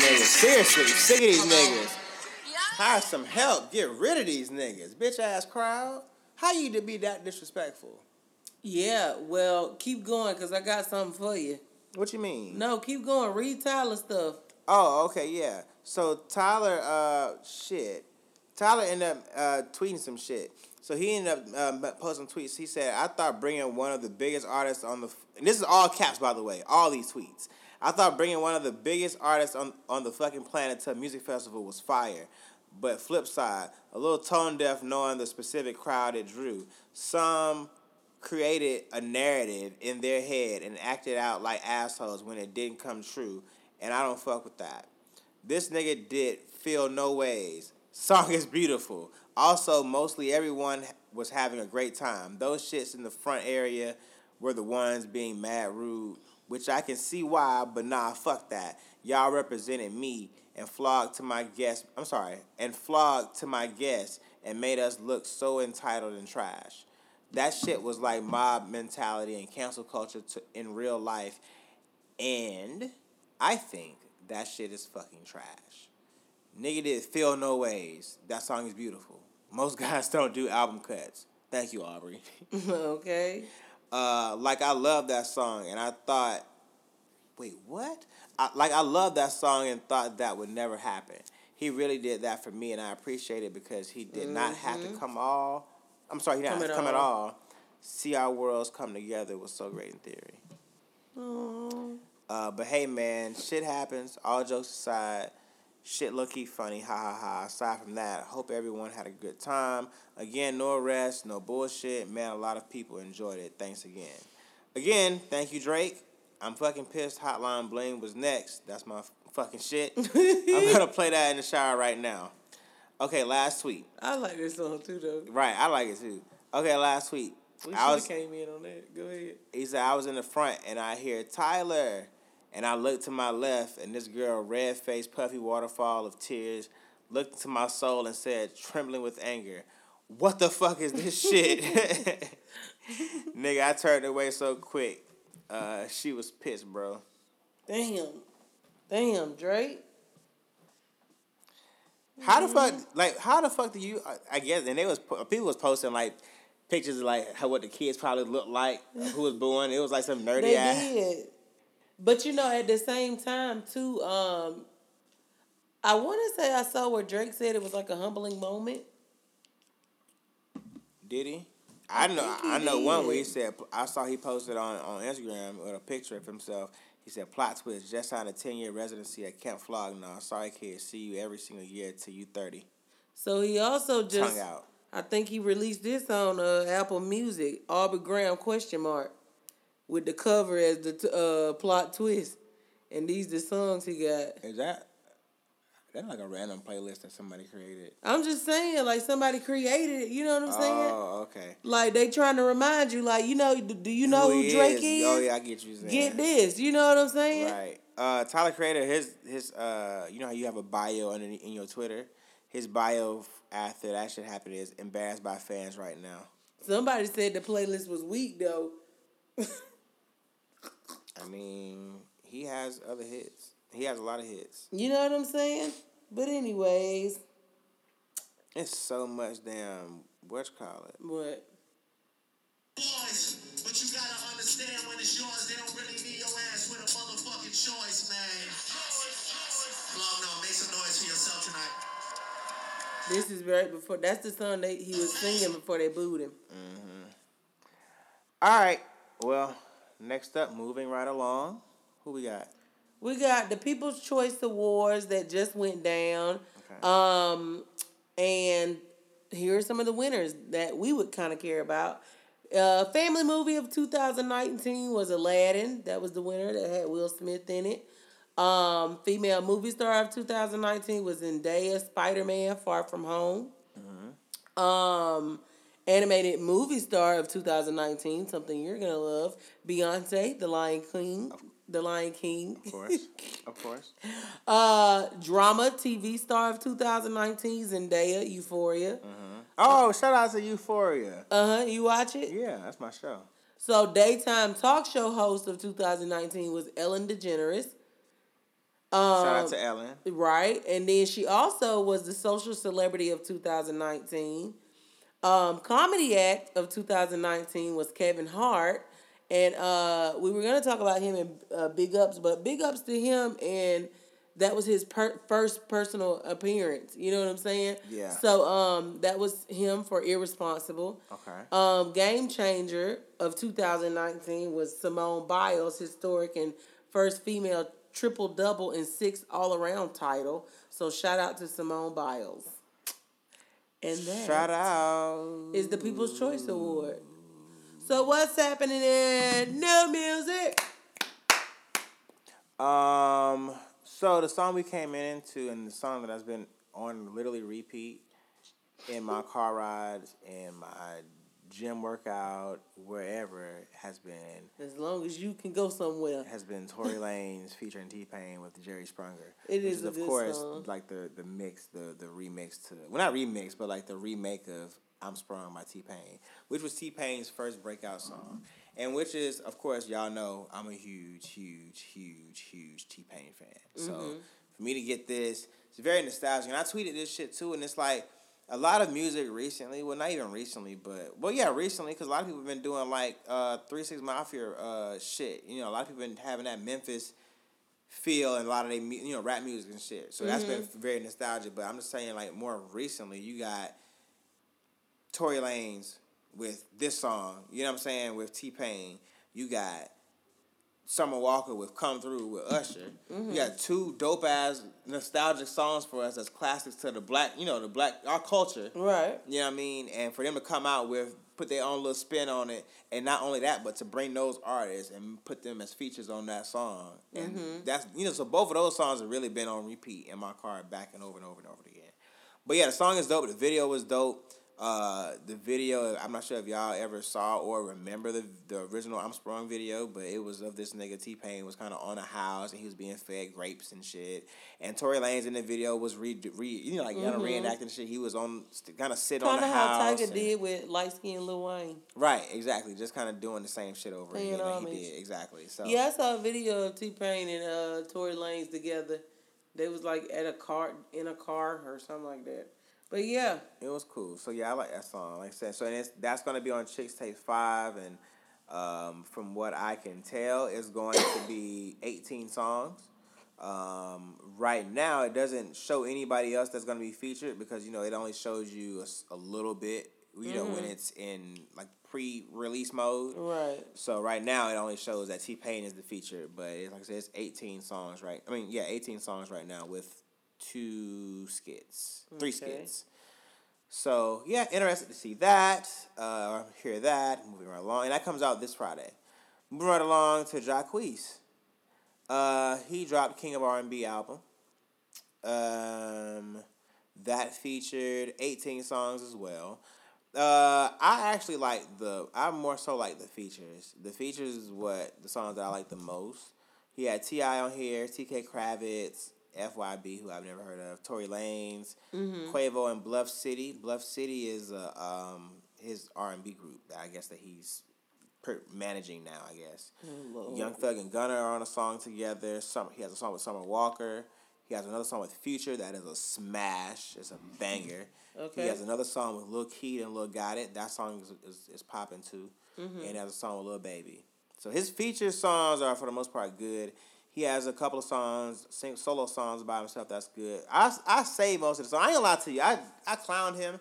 [0.00, 0.40] niggas.
[0.40, 1.96] Seriously, sick of these niggas.
[2.76, 3.72] Hire some help.
[3.72, 4.94] Get rid of these niggas.
[4.94, 6.02] Bitch ass crowd.
[6.36, 8.02] How you to be that disrespectful?
[8.62, 11.58] Yeah, well, keep going because I got something for you.
[11.94, 12.58] What you mean?
[12.58, 13.34] No, keep going.
[13.34, 14.36] Read Tyler stuff.
[14.68, 15.62] Oh, okay, yeah.
[15.82, 18.04] So Tyler, uh, shit.
[18.56, 20.52] Tyler ended up uh, tweeting some shit.
[20.82, 22.56] So he ended up um, posting tweets.
[22.56, 25.56] He said, "I thought bringing one of the biggest artists on the f- and this
[25.56, 27.48] is all caps by the way, all these tweets.
[27.82, 30.94] I thought bringing one of the biggest artists on on the fucking planet to a
[30.94, 32.28] music festival was fire."
[32.80, 36.68] But flip side, a little tone deaf knowing the specific crowd it drew.
[36.92, 37.68] Some
[38.20, 43.02] created a narrative in their head and acted out like assholes when it didn't come
[43.02, 43.42] true,
[43.80, 44.86] and I don't fuck with that.
[45.42, 47.72] This nigga did feel no ways.
[47.92, 49.10] Song is beautiful.
[49.36, 52.36] Also, mostly everyone was having a great time.
[52.38, 53.96] Those shits in the front area
[54.38, 56.18] were the ones being mad rude,
[56.50, 58.80] which I can see why, but nah, fuck that.
[59.04, 61.86] Y'all represented me and flogged to my guests.
[61.96, 66.86] I'm sorry, and flogged to my guests and made us look so entitled and trash.
[67.34, 71.38] That shit was like mob mentality and cancel culture to, in real life,
[72.18, 72.90] and
[73.40, 73.94] I think
[74.26, 75.44] that shit is fucking trash.
[76.60, 78.18] Nigga did feel no ways.
[78.26, 79.20] That song is beautiful.
[79.52, 81.26] Most guys don't do album cuts.
[81.48, 82.18] Thank you, Aubrey.
[82.68, 83.44] okay.
[83.92, 86.46] Uh, like I love that song, and I thought,
[87.38, 88.04] wait, what?
[88.38, 91.16] I, like I love that song and thought that would never happen.
[91.56, 94.80] He really did that for me, and I appreciate it because he did not have
[94.82, 95.68] to come all.
[96.10, 97.12] I'm sorry, he didn't Come have to at come at all.
[97.22, 97.38] all.
[97.82, 100.38] See our worlds come together was so great in theory.
[102.28, 104.18] Uh, but hey, man, shit happens.
[104.24, 105.30] All jokes aside,
[105.84, 106.80] shit low key funny.
[106.80, 107.44] Ha ha ha.
[107.46, 109.88] Aside from that, I hope everyone had a good time.
[110.16, 112.10] Again, no arrests, no bullshit.
[112.10, 113.54] Man, a lot of people enjoyed it.
[113.58, 114.08] Thanks again.
[114.76, 116.02] Again, thank you, Drake.
[116.40, 117.20] I'm fucking pissed.
[117.20, 118.66] Hotline Bling was next.
[118.66, 119.92] That's my fucking shit.
[119.96, 122.32] I'm gonna play that in the shower right now.
[123.00, 123.86] Okay, last tweet.
[124.00, 125.22] I like this song too, though.
[125.32, 126.22] Right, I like it too.
[126.52, 127.34] Okay, last tweet.
[127.66, 128.94] We I should have was came in on that.
[128.94, 129.34] Go ahead.
[129.52, 132.08] he said I was in the front and I hear Tyler,
[132.52, 136.68] and I looked to my left and this girl, red face, puffy waterfall of tears,
[137.10, 139.64] looked into my soul and said, trembling with anger,
[140.08, 141.62] "What the fuck is this shit?"
[143.36, 145.04] Nigga, I turned away so quick.
[145.48, 147.00] Uh, she was pissed, bro.
[147.66, 148.06] Damn.
[148.88, 149.80] Damn, Drake.
[152.20, 154.00] How the fuck, like, how the fuck do you?
[154.06, 156.14] I- I guess, and they was people was posting like
[156.68, 158.80] pictures of like how what the kids probably looked like,
[159.14, 159.70] who was born.
[159.70, 160.76] It was like some nerdy They ass.
[160.80, 161.26] did.
[162.02, 164.64] But you know, at the same time, too, um,
[165.84, 168.82] I want to say I saw where Drake said it was like a humbling moment.
[171.06, 171.46] Did he?
[171.88, 172.36] I know.
[172.42, 173.54] he I know one where he said.
[173.72, 176.70] I saw he posted on on Instagram with a picture of himself.
[177.04, 180.00] He said, "Plot twist: Just signed a ten year residency at Camp Flog.
[180.00, 180.80] Now, sorry, kid.
[180.80, 182.64] See you every single year till you 30.
[183.14, 184.66] So he also just Tongue out.
[184.92, 189.12] I think he released this on uh, Apple Music, Aubrey Graham question mark,
[189.90, 192.38] with the cover as the t- uh, plot twist,
[192.90, 194.44] and these the songs he got.
[194.44, 194.86] Is that
[195.92, 197.92] that's like a random playlist that somebody created?
[198.04, 200.08] I'm just saying, like somebody created it.
[200.08, 200.90] You know what I'm saying?
[200.92, 201.56] Oh, okay.
[201.64, 204.78] Like they trying to remind you, like you know, do do you know who, Drake
[204.80, 205.06] is?
[205.06, 205.76] Oh yeah, I get you.
[205.76, 205.90] Saying.
[205.90, 206.58] Get this.
[206.58, 207.52] You know what I'm saying?
[207.52, 207.80] Right.
[207.98, 211.52] Uh, Tyler Creator, his his uh, you know how you have a bio underneath in
[211.52, 212.06] your Twitter.
[212.48, 216.28] His bio after that shit happened is embarrassed by fans right now.
[216.62, 218.70] Somebody said the playlist was weak though.
[221.24, 223.50] I mean, he has other hits.
[223.72, 224.66] He has a lot of hits.
[224.72, 225.72] You know what I'm saying?
[226.10, 227.18] But anyways,
[228.56, 230.96] It's so much damn what you call it.
[231.00, 231.46] what?
[232.76, 236.80] Boys, but you gotta understand when it's yours, they don't really need your ass with
[236.80, 238.48] a motherfucking choice, man.
[239.98, 241.74] Love no, make some noise for yourself tonight.
[243.08, 243.96] This is right before.
[243.98, 246.32] That's the song they he was singing before they booed him.
[246.52, 247.02] Mm-hmm.
[248.42, 248.80] All right.
[249.22, 249.54] Well,
[250.00, 251.60] next up, moving right along.
[252.04, 252.48] Who we got?
[253.00, 256.40] We got the People's Choice Awards that just went down.
[256.70, 256.80] Okay.
[256.82, 257.64] Um,
[258.18, 258.76] and
[259.30, 262.02] here are some of the winners that we would kind of care about.
[262.54, 265.82] Uh, family movie of 2019 was Aladdin.
[265.84, 267.84] That was the winner that had Will Smith in it.
[268.36, 273.48] Um, female movie star of 2019 was Zendaya, Spider Man, Far From Home.
[274.56, 275.40] Um,
[275.86, 281.32] animated movie star of 2019, something you're gonna love, Beyonce, The Lion King,
[281.68, 282.58] The Lion King.
[282.64, 283.08] Of course.
[283.46, 283.92] of course.
[284.46, 288.98] Uh, drama TV star of 2019, Zendaya, Euphoria.
[289.56, 291.24] Oh, shout out to Euphoria.
[291.30, 291.64] Uh huh.
[291.64, 292.30] You watch it?
[292.32, 293.18] Yeah, that's my show.
[293.58, 297.66] So daytime talk show host of 2019 was Ellen DeGeneres.
[298.92, 299.90] Um, Shout out to Ellen.
[300.06, 300.62] Right.
[300.66, 304.54] And then she also was the social celebrity of 2019.
[305.22, 308.86] Um, comedy act of 2019 was Kevin Hart.
[309.30, 312.60] And uh, we were going to talk about him in uh, Big Ups, but Big
[312.60, 313.36] Ups to him.
[313.40, 313.88] And
[314.36, 316.96] that was his per- first personal appearance.
[316.96, 317.76] You know what I'm saying?
[317.88, 318.10] Yeah.
[318.10, 321.00] So um, that was him for Irresponsible.
[321.12, 321.40] Okay.
[321.52, 326.52] Um, Game Changer of 2019 was Simone Biles' historic and
[326.90, 330.48] first female triple double and six all around title.
[330.70, 332.44] So shout out to Simone Biles.
[333.82, 335.50] And that Shout out.
[335.54, 336.98] is the People's Choice Award.
[337.86, 340.60] So what's happening in new music?
[342.58, 343.52] Um.
[343.84, 348.02] So the song we came into, and the song that has been on literally repeat
[348.88, 351.00] in my car rides, and my
[351.50, 356.24] gym workout, wherever, has been As long as you can go somewhere.
[356.30, 359.32] has been Tory Lanez featuring T Pain with Jerry Sprunger.
[359.48, 360.64] It which is a of course song.
[360.66, 364.46] like the the mix, the the remix to well not remix, but like the remake
[364.48, 368.42] of I'm Sprung by T Pain, which was T Pain's first breakout song,
[368.76, 373.32] and which is of course y'all know I'm a huge, huge, huge, huge T Pain
[373.38, 373.48] fan.
[373.76, 374.18] So Mm-hmm.
[374.56, 377.62] for me to get this, it's very nostalgic, and I tweeted this shit too, and
[377.64, 378.06] it's like.
[378.52, 382.10] A lot of music recently, well, not even recently, but well, yeah, recently, because a
[382.10, 385.44] lot of people have been doing like uh, Three Six Mafia uh, shit.
[385.46, 387.12] You know, a lot of people have been having that Memphis
[387.90, 390.14] feel and a lot of they you know rap music and shit.
[390.14, 391.54] So that's been very nostalgic.
[391.54, 393.72] But I'm just saying like more recently, you got
[395.12, 395.96] Tory Lanez
[396.36, 397.44] with this song.
[397.50, 398.98] You know what I'm saying with T Pain.
[399.34, 399.90] You got
[400.90, 402.90] Summer Walker with "Come Through" with Usher.
[403.08, 403.56] You got mm-hmm.
[403.58, 407.68] two dope ass nostalgic songs for us as classics to the black, you know, the
[407.68, 408.72] black our culture.
[408.74, 409.20] Right.
[409.28, 409.88] You know what I mean?
[409.90, 413.04] And for them to come out with put their own little spin on it, and
[413.04, 416.44] not only that, but to bring those artists and put them as features on that
[416.44, 417.64] song, and mm-hmm.
[417.64, 420.32] that's you know, so both of those songs have really been on repeat in my
[420.42, 421.92] car, back and over and over and over again.
[422.44, 423.28] But yeah, the song is dope.
[423.28, 424.28] The video was dope.
[424.60, 428.98] Uh, the video, I'm not sure if y'all ever saw or remember the the original
[428.98, 431.96] I'm Sprung video, but it was of this nigga T Pain was kind of on
[431.96, 434.28] a house and he was being fed grapes and shit.
[434.60, 437.74] And Tory Lanez in the video was re, re you know like kind of reenacting
[437.74, 437.88] shit.
[437.88, 438.44] He was on
[438.76, 439.92] kind of sitting on Kind the of how house.
[439.92, 441.76] Tiger and- did with light skinned Lil Wayne.
[441.96, 442.74] Right, exactly.
[442.74, 444.98] Just kind of doing the same shit over Paying again that he did.
[444.98, 445.48] Exactly.
[445.48, 448.98] So Yeah, I saw a video of T Pain and uh, Tory Lanez together.
[449.54, 452.48] They was like at a car in a car or something like that.
[452.90, 454.16] But yeah, it was cool.
[454.16, 455.18] So yeah, I like that song.
[455.20, 457.96] Like I said, so and it's, that's gonna be on Chixtape Five, and
[458.48, 462.80] um, from what I can tell, it's going to be eighteen songs.
[463.38, 467.82] Um, right now, it doesn't show anybody else that's gonna be featured because you know
[467.82, 469.92] it only shows you a little bit.
[470.20, 473.14] You know when it's in like pre-release mode.
[473.16, 473.64] right.
[473.74, 476.80] So right now it only shows that T Pain is the feature, but it's, like
[476.80, 478.20] I said, it's eighteen songs, right?
[478.28, 479.99] I mean, yeah, eighteen songs right now with
[480.40, 482.64] two skits, three Okay.
[482.64, 482.84] skits.
[483.68, 487.26] So yeah, interested to see that, uh, or hear that.
[487.28, 488.90] Moving right along, and that comes out this Friday.
[489.50, 491.18] Moving right along to Jacquees.
[492.08, 494.18] Uh, he dropped King of R and B album.
[495.22, 496.42] Um,
[497.04, 499.60] that featured eighteen songs as well.
[500.14, 502.08] Uh, I actually like the.
[502.12, 503.74] I more so like the features.
[503.80, 506.32] The features is what the songs that I like the most.
[506.74, 508.22] He had T.I on here, T.K.
[508.22, 512.30] Kravitz, FYB, who I've never heard of, Tory Lanez, Mhm.
[512.32, 513.52] Quavo, and Bluff City.
[513.52, 516.66] Bluff City is a um his R and B group.
[516.68, 517.62] that I guess that he's
[518.22, 519.22] per- managing now.
[519.30, 519.72] I guess.
[520.12, 520.36] Lord.
[520.38, 522.40] Young Thug and Gunna are on a song together.
[522.40, 524.06] Some he has a song with Summer Walker.
[524.46, 526.96] He has another song with Future that is a smash.
[526.96, 527.86] It's a banger.
[528.18, 528.42] Okay.
[528.42, 530.52] He has another song with Lil Keed and Lil Got It.
[530.54, 532.28] That song is, is, is popping too.
[532.58, 532.78] Mhm.
[532.80, 534.04] And he has a song with Lil Baby.
[534.36, 536.72] So his feature songs are for the most part good.
[537.12, 539.88] He has a couple of songs, sing, solo songs by himself.
[539.88, 540.40] That's good.
[540.50, 541.82] I, I say most of the songs.
[541.82, 542.40] I ain't gonna lie to you.
[542.40, 543.58] I I clowned him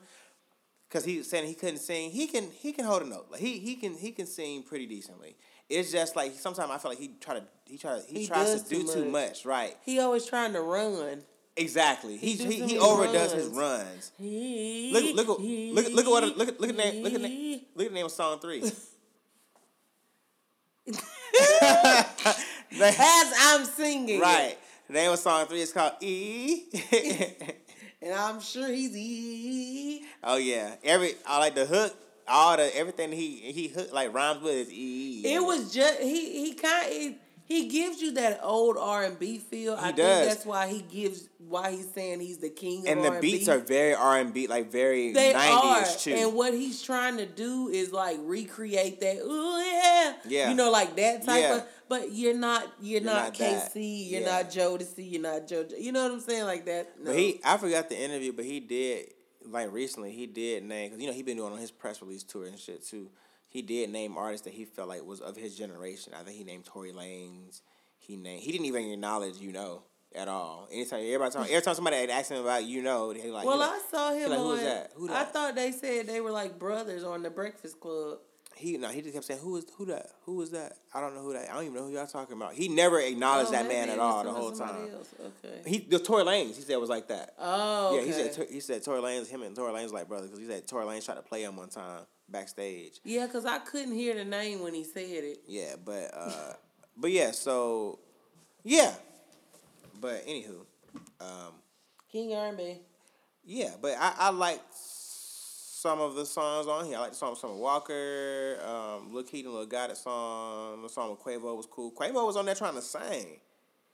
[0.87, 2.11] because he saying he couldn't sing.
[2.11, 3.27] He can he can hold a note.
[3.31, 5.35] Like he he can he can sing pretty decently.
[5.67, 8.27] It's just like sometimes I feel like he try to he try to he, He
[8.27, 9.29] tries to do too too much.
[9.29, 9.45] much.
[9.45, 9.75] Right.
[9.83, 11.23] He always trying to run.
[11.57, 12.17] Exactly.
[12.17, 14.11] He He he, he, overdoes his runs.
[14.19, 15.39] Look look look
[15.91, 18.05] look at what look at look at name look at name look at the name
[18.05, 18.63] of song three.
[22.81, 24.57] As I'm singing, Right.
[24.87, 26.63] The name of song three is called E.
[28.01, 30.03] and I'm sure he's E.
[30.23, 30.75] oh yeah.
[30.83, 31.95] Every I like the hook.
[32.27, 35.23] All the everything he he hook like rhymes with is E.
[35.25, 37.15] It was just he he kind he,
[37.45, 39.73] he gives you that old R and B feel.
[39.75, 40.17] I does.
[40.19, 43.31] think that's why he gives why he's saying he's the king and of the R&B.
[43.31, 46.13] beats are very R and B, like very They are, nineties too.
[46.13, 49.17] and what he's trying to do is like recreate that.
[49.23, 50.49] Ooh yeah, Yeah.
[50.49, 51.55] You know, like that type Yeah.
[51.57, 51.63] of.
[51.89, 52.71] But you're not.
[52.79, 53.71] You're, You're not, not that.
[53.75, 54.31] You're Yeah.
[54.31, 55.11] not Jodeci.
[55.11, 55.81] You're not JoJo.
[55.81, 56.45] You know what I'm saying?
[56.45, 56.99] Like that.
[56.99, 57.05] No.
[57.11, 59.07] But he, I forgot the interview, but he did
[59.47, 60.11] like recently.
[60.11, 62.59] He did name because you know he been doing on his press release tour and
[62.59, 63.09] shit too.
[63.47, 66.13] He did name artists that he felt like was of his generation.
[66.13, 67.61] I think he named Tory Lanez.
[67.97, 68.43] He named.
[68.43, 69.81] He didn't even acknowledge you know
[70.15, 70.67] at all.
[70.71, 73.45] Anytime everybody talk, every time somebody had asked him about you know, he like.
[73.45, 74.45] well, like, I saw him like, on.
[74.45, 74.91] who was that?
[74.95, 78.19] Who I thought they said they were like brothers on the Breakfast Club.
[78.59, 80.11] He no, he just kept saying, "Who is who that?
[80.25, 80.73] Who was that?
[80.93, 81.49] I don't know who that.
[81.49, 83.99] I don't even know who y'all talking about." He never acknowledged Oh, that man at
[83.99, 84.89] all the whole time.
[84.93, 85.07] else.
[85.17, 85.61] Okay.
[85.65, 87.33] He the Tory Lanez, he said it was like that.
[87.39, 88.51] Oh, Yeah, he said okay.
[88.53, 91.05] He said Tory Lanez, him and Tory Lanez like brothers because he said Tory Lanez
[91.05, 92.99] tried to play him one time backstage.
[93.05, 95.39] Yeah, because I couldn't hear the name when he said it.
[95.47, 96.53] Yeah, but uh,
[96.97, 97.99] but yeah, so
[98.63, 98.93] yeah,
[100.01, 100.65] but anywho,
[101.21, 101.53] um,
[102.11, 102.77] King R&B.
[103.45, 104.59] yeah, but I I like
[105.79, 106.97] some of the songs on here.
[106.97, 110.81] I like the song with Summer Walker, um, Lil Keaton, Lil It song.
[110.81, 111.91] The song with Quavo was cool.
[111.91, 113.39] Quavo was on there trying to sing.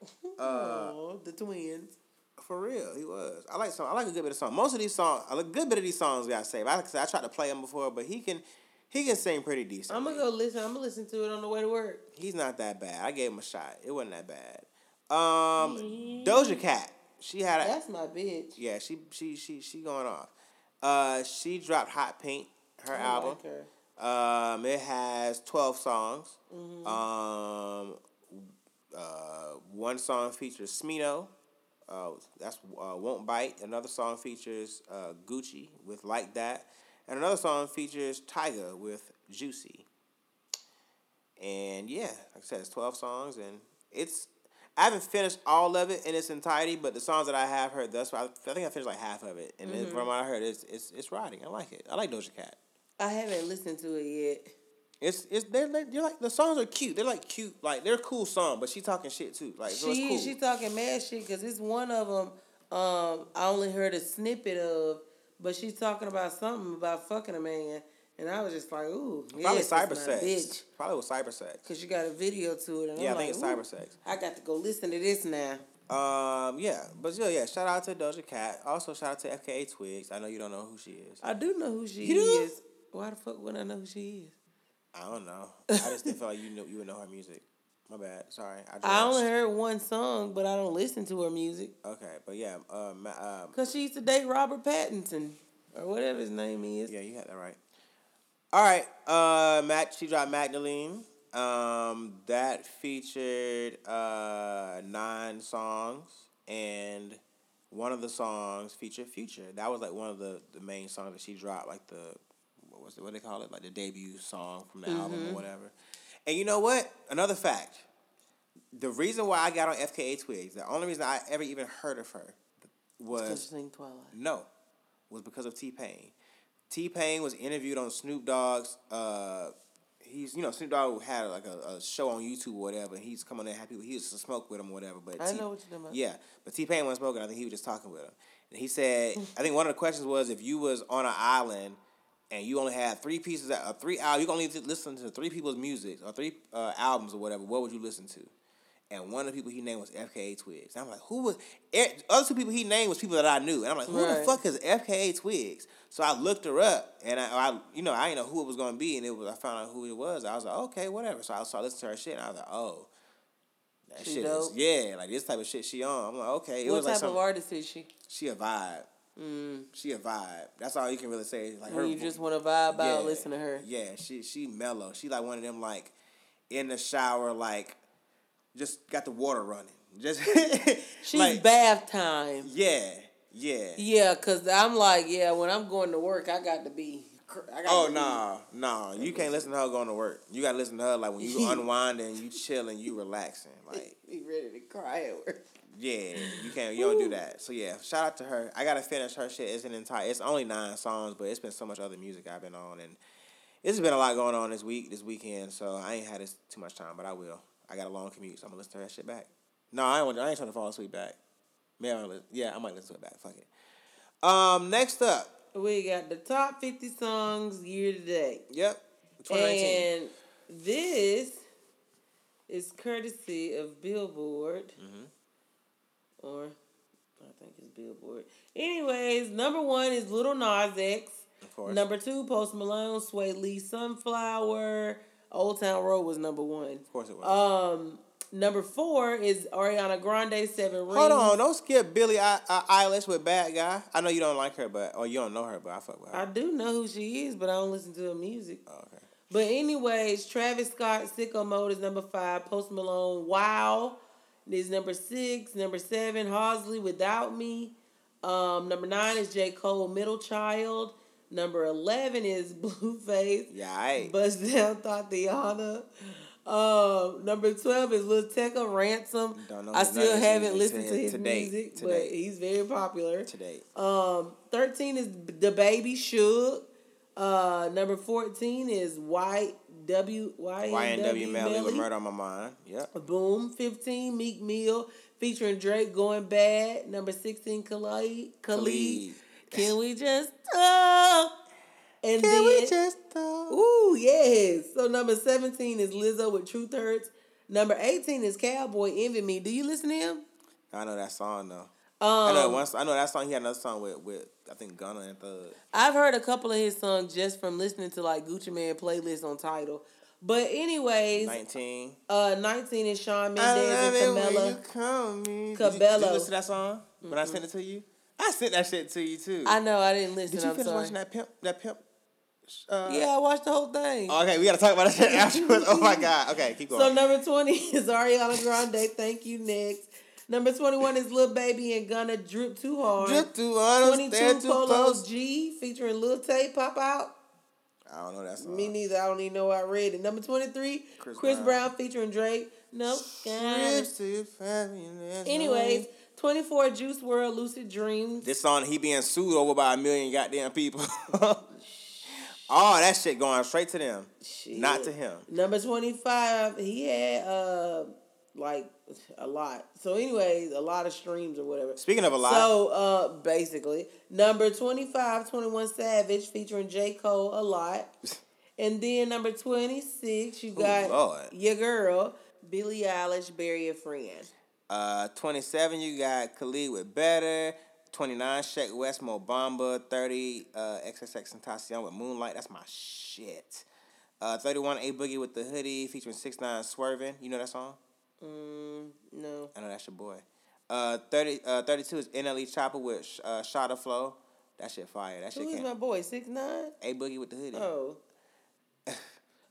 [0.38, 1.98] Uh, oh, the twins.
[2.46, 3.46] For real, he was.
[3.52, 3.88] I like some.
[3.88, 4.54] I like a good bit of song.
[4.54, 6.68] Most of these songs, a good bit of these songs, got saved.
[6.68, 8.42] I, like I said, I tried to play him before, but he can,
[8.90, 9.98] he can sing pretty decent.
[9.98, 10.60] I'm gonna go listen.
[10.60, 12.02] I'm gonna listen to it on the way to work.
[12.20, 13.04] He's not that bad.
[13.04, 13.78] I gave him a shot.
[13.84, 14.60] It wasn't that bad.
[15.10, 15.78] Um,
[16.26, 16.92] Doja Cat.
[17.22, 17.64] She had a.
[17.64, 18.54] That's my bitch.
[18.58, 20.28] Yeah, she she she she going off.
[20.82, 22.48] Uh, she dropped Hot Pink,
[22.88, 23.30] her I album.
[23.30, 23.66] like her.
[23.98, 26.28] Um, it has twelve songs.
[26.54, 26.86] Mhm.
[26.88, 27.96] Um,
[28.96, 31.28] uh, one song features Smino.
[31.88, 33.62] Uh, that's uh, Won't Bite.
[33.64, 36.66] Another song features uh, Gucci with Like That,
[37.08, 39.86] and another song features Tyga with Juicy.
[41.42, 42.04] And yeah,
[42.34, 43.60] like I said, it's twelve songs, and
[43.92, 44.28] it's.
[44.78, 47.72] I haven't finished all of it in its entirety, but the songs that I have
[47.72, 49.92] heard thus far, I think I finished like half of it, and then Mhm.
[49.92, 51.44] from what I heard, it's it's it's riding.
[51.46, 51.86] I like it.
[51.90, 52.58] I like Doja Cat.
[53.00, 54.48] I haven't listened to it yet.
[55.02, 56.96] It's it's they're like you're like the songs are cute.
[56.96, 59.54] They're like cute, like they're cool song, but she talking shit too.
[59.58, 60.18] Like so it's she cool.
[60.20, 62.32] she talking mad shit because it's one of them.
[62.78, 65.02] Um, I only heard a snippet of,
[65.40, 67.82] but she's talking about something about fucking a man,
[68.20, 70.24] and I was just like, ooh, Probably yes, cyber sex.
[70.24, 71.58] bitch, Probably was cyber sex.
[71.64, 72.90] because you got a video to it.
[72.92, 73.98] And Yeah, I'm I think like, it's cyber sex.
[74.06, 75.54] I got to go listen to this now.
[75.88, 77.46] Um, yeah, but still, yeah.
[77.46, 78.60] Shout out to Doja Cat.
[78.66, 80.12] Also, shout out to FKA Twigs.
[80.12, 81.20] I know you don't know who she is.
[81.22, 82.22] I do know who she You do?
[82.22, 82.62] is.
[82.92, 84.34] Why the fuck wouldn't I know who she is?
[84.96, 85.50] I don't know.
[85.70, 87.42] I just didn't feel like you knew you would know her music.
[87.90, 88.24] My bad.
[88.30, 88.62] Sorry.
[88.84, 91.70] I, I only heard one song, but I don't listen to her music.
[91.86, 92.56] Okay, but yeah.
[92.70, 95.32] Um, um, Cause she used to date Robert Pattinson
[95.78, 96.90] or whatever his name is.
[96.90, 97.56] Yeah, you had that right.
[98.56, 99.94] All right, uh, Matt.
[100.00, 101.04] She dropped Magdalene.
[101.34, 106.10] Um, that featured uh nine songs,
[106.48, 107.20] and
[107.70, 109.52] one of the songs featured Future.
[109.56, 112.14] That was like one of the the main songs that she dropped, like the
[112.70, 113.04] what was it?
[113.04, 113.52] What they call it?
[113.52, 115.32] Like the debut song from the album Mhm.
[115.32, 115.70] or whatever.
[116.26, 116.90] And you know what?
[117.10, 117.76] Another fact.
[118.72, 122.00] The reason why I got on FKA Twigs, the only reason I ever even heard
[122.00, 122.34] of her
[123.02, 124.14] was she sing Twilight.
[124.14, 124.46] no.
[125.10, 126.12] was because of T Pain.
[126.70, 128.78] T Pain was interviewed on Snoop Dogg's.
[128.92, 129.50] Uh,
[130.00, 132.98] he's you know Snoop Dogg had like a, a show on YouTube or whatever.
[132.98, 133.76] He's coming there happy.
[133.82, 135.00] He used to smoke with him or whatever.
[135.04, 135.96] But I T- know what you're talking about.
[135.96, 136.14] Yeah,
[136.44, 137.22] but T Pain wasn't smoking.
[137.22, 138.12] I think he was just talking with him.
[138.52, 141.14] And he said, I think one of the questions was if you was on an
[141.16, 141.76] island
[142.32, 145.10] and you only had three pieces, of, uh, three albums, you can only listen to
[145.10, 147.44] three people's music or three uh, albums or whatever.
[147.44, 148.22] What would you listen to?
[148.92, 150.76] And one of the people he named was FKA Twigs.
[150.76, 151.38] And I'm like, who was?
[151.74, 153.98] eh, Other two people he named was people that I knew, and I'm like, who
[154.00, 155.66] the fuck is FKA Twigs?
[155.90, 158.48] So I looked her up, and I, I you know, I didn't know who it
[158.48, 160.24] was gonna be, and it was I found out who it was.
[160.24, 161.24] I was like, okay, whatever.
[161.24, 162.88] So I started listening to her shit, and I was like, oh,
[163.90, 164.52] that She shit dope.
[164.52, 166.14] is yeah, like this type of shit she on.
[166.14, 167.88] I'm like, okay, it what was like type some, of artist is she?
[168.08, 168.84] she a vibe.
[169.74, 170.48] She a vibe.
[170.60, 171.54] That's all you can really say.
[171.60, 173.00] Like her, you just want to vibe out, Yeah.
[173.00, 173.62] listen to her.
[173.66, 174.92] Yeah, she she mellow.
[174.94, 175.92] She like one of them like
[176.50, 177.78] in the shower, like
[178.58, 179.72] just got the water running.
[180.00, 180.22] Just
[181.04, 182.44] She's like, bath time.
[182.48, 182.92] Yeah,
[183.32, 183.72] yeah.
[183.78, 187.06] Yeah, cause I'm like, yeah, when I'm going to work, I got to be.
[187.54, 188.94] I Oh no, no!
[188.98, 190.24] You can't listen to her going to work.
[190.32, 193.52] You gotta listen to her like when you unwinding, you chilling, you relaxing.
[193.68, 195.46] Like Be ready to cry at work.
[195.78, 196.76] yeah, you can't.
[196.76, 197.42] You don't do that.
[197.42, 198.52] So yeah, shout out to her.
[198.56, 199.50] I gotta finish her shit.
[199.50, 200.08] It's an entire.
[200.08, 202.96] It's only nine songs, but it's been so much other music I've been on, and
[203.64, 205.52] it's been a lot going on this week, this weekend.
[205.52, 207.42] So I ain't had this too much time, but I will.
[207.70, 209.28] I got a long commute, so I'm gonna listen to that shit back.
[209.72, 210.20] No, I ain't.
[210.20, 211.14] I ain't trying to fall asleep back.
[211.80, 213.20] Maybe I'm gonna yeah, I might listen to it back.
[213.20, 213.48] Fuck it.
[214.28, 215.30] Um, next up.
[215.54, 218.42] We got the top 50 songs year to date.
[218.52, 218.82] Yep.
[219.24, 220.02] 2019.
[220.02, 220.10] And
[220.50, 221.32] this
[222.50, 224.74] is courtesy of Billboard.
[224.82, 225.06] Mm-hmm.
[226.20, 226.48] Or
[227.22, 228.26] I think it's Billboard.
[228.56, 231.12] Anyways, number one is Little Nas X.
[231.42, 231.76] Of course.
[231.76, 234.98] Number two, Post Malone, Swae Lee, Sunflower.
[235.36, 236.72] Old Town Road was number one.
[236.72, 237.26] Of course it was.
[237.80, 238.00] Um,
[238.32, 240.96] number four is Ariana Grande, Seven Rings.
[240.96, 243.82] Hold on, don't skip Billie I- I- Eilish with Bad Guy.
[243.94, 246.02] I know you don't like her, but or you don't know her, but I fuck
[246.02, 246.18] with her.
[246.18, 248.60] I do know who she is, but I don't listen to her music.
[248.68, 249.04] Oh, okay.
[249.32, 252.46] But anyways, Travis Scott, Sicko Mode is number five.
[252.46, 253.98] Post Malone, Wow
[254.50, 255.56] is number six.
[255.56, 257.74] Number seven, Halsey, Without Me.
[258.24, 259.52] Um, number nine is J.
[259.52, 260.94] Cole, Middle Child.
[261.36, 263.48] Number eleven is Blueface.
[263.54, 264.10] Yeah, I.
[264.12, 265.84] Bust Down Tatiana.
[266.48, 269.36] Um, number twelve is Lil Tecca, Ransom.
[269.74, 271.22] I still haven't listened to his date.
[271.22, 273.24] music, To but he's very popular.
[273.24, 273.64] to date.
[273.76, 276.62] Um, thirteen is DaBaby Suge.
[277.18, 279.56] Uh, number fourteen is White
[279.88, 282.56] W Y YNW Melly with Murder on My Mind.
[282.68, 283.06] Yep.
[283.08, 283.50] Boom.
[283.52, 286.88] Fifteen Meek Mill featuring Drake going bad.
[286.90, 288.34] Number sixteen Khalid.
[288.42, 288.64] Khalid.
[288.64, 289.14] Khalid.
[289.52, 291.32] Can we just talk?
[292.04, 293.52] And Can then we just talk?
[293.52, 294.66] Ooh, yes.
[294.76, 297.10] So number 17 is Lizzo with Truth Hurts.
[297.50, 299.40] Number 18 is Calboy Envy Me.
[299.40, 300.22] Do you listen to him?
[300.74, 301.70] I know that song though.
[302.02, 302.68] Um, I know one.
[302.76, 303.28] I know that song.
[303.28, 305.54] He had another song with with I think Gunna and Thug.
[305.74, 309.24] I've heard a couple of his songs just from listening to like Gucci Mane playlist
[309.24, 309.82] on Tidal.
[310.22, 311.96] But anyways, Nineteen.
[312.10, 315.16] uh 19 is Mendes love and Camilla.
[315.18, 315.56] me.
[315.56, 317.84] Did you, did you listen to that song when I sent it to you?
[318.20, 319.44] I sent that shit to you too.
[319.48, 320.38] I know I didn't listen.
[320.38, 320.78] Did you I'm finish sorry.
[320.80, 321.30] watching that pimp?
[321.44, 321.78] That pimp.
[322.70, 324.10] Uh, Yeah, I watched the whole thing.
[324.10, 325.66] Okay, we gotta talk about that shit afterwards.
[325.68, 326.32] Oh my god.
[326.34, 326.82] Okay, keep going.
[326.82, 328.90] So number 20 is Ariana Grande.
[328.96, 329.90] Thank you, next.
[330.28, 333.10] Number 21 is Lil Baby and Gunna Drip Too Hard.
[333.10, 335.08] Drip too hard, 22 stand too Polo close.
[335.08, 337.16] G featuring Lil Tjay Pop Out.
[337.94, 338.56] I don't know that song.
[338.56, 338.98] Me neither.
[338.98, 340.02] I don't even know I read it.
[340.02, 341.46] Number 23, Chris, Chris Brown.
[341.46, 341.76] Brown.
[341.78, 342.48] featuring Drake.
[342.74, 343.00] Nope.
[343.24, 345.86] Trips to family, there's Anyways,
[346.26, 348.26] 24 Juice WRLD Lucid Dreams.
[348.26, 350.82] this song he being sued over by a million goddamn people.
[351.22, 351.44] oh,
[352.50, 354.08] that shit going straight to them,
[354.48, 355.20] not to him.
[355.30, 357.84] Number 25, he had uh
[358.34, 358.68] like
[359.20, 359.66] a lot.
[359.80, 361.78] So anyways, a lot of streams or whatever.
[361.78, 366.96] Speaking of a lot, So uh basically, number 25, 21 Savage featuring J.
[366.96, 367.88] Cole a lot.
[368.58, 371.26] And then number 26, you got Lord.
[371.34, 372.16] your girl,
[372.50, 374.26] Billie Eilish, Bury a Friend.
[374.70, 377.56] Uh, twenty-seven you got Khalid with Better.
[377.92, 379.82] Twenty-nine Sheck West, Mo Bamba.
[379.90, 382.34] Thirty uh, XXX Tentacion with Moonlight.
[382.34, 383.64] That's my shit.
[384.22, 387.16] Uh, Thirty-one A Boogie with the hoodie featuring Six Nine Swerving.
[387.22, 387.74] You know that song?
[388.24, 389.50] Mm, no.
[389.56, 390.18] I know that's your boy.
[390.68, 394.16] Uh, 30, uh, 32 is NLE Choppa with uh, Shotta Flow.
[394.60, 395.22] That shit fire.
[395.22, 396.02] That shit Who is my boy?
[396.02, 396.72] Six nine?
[396.82, 397.58] A Boogie with the hoodie.
[397.58, 397.98] Oh.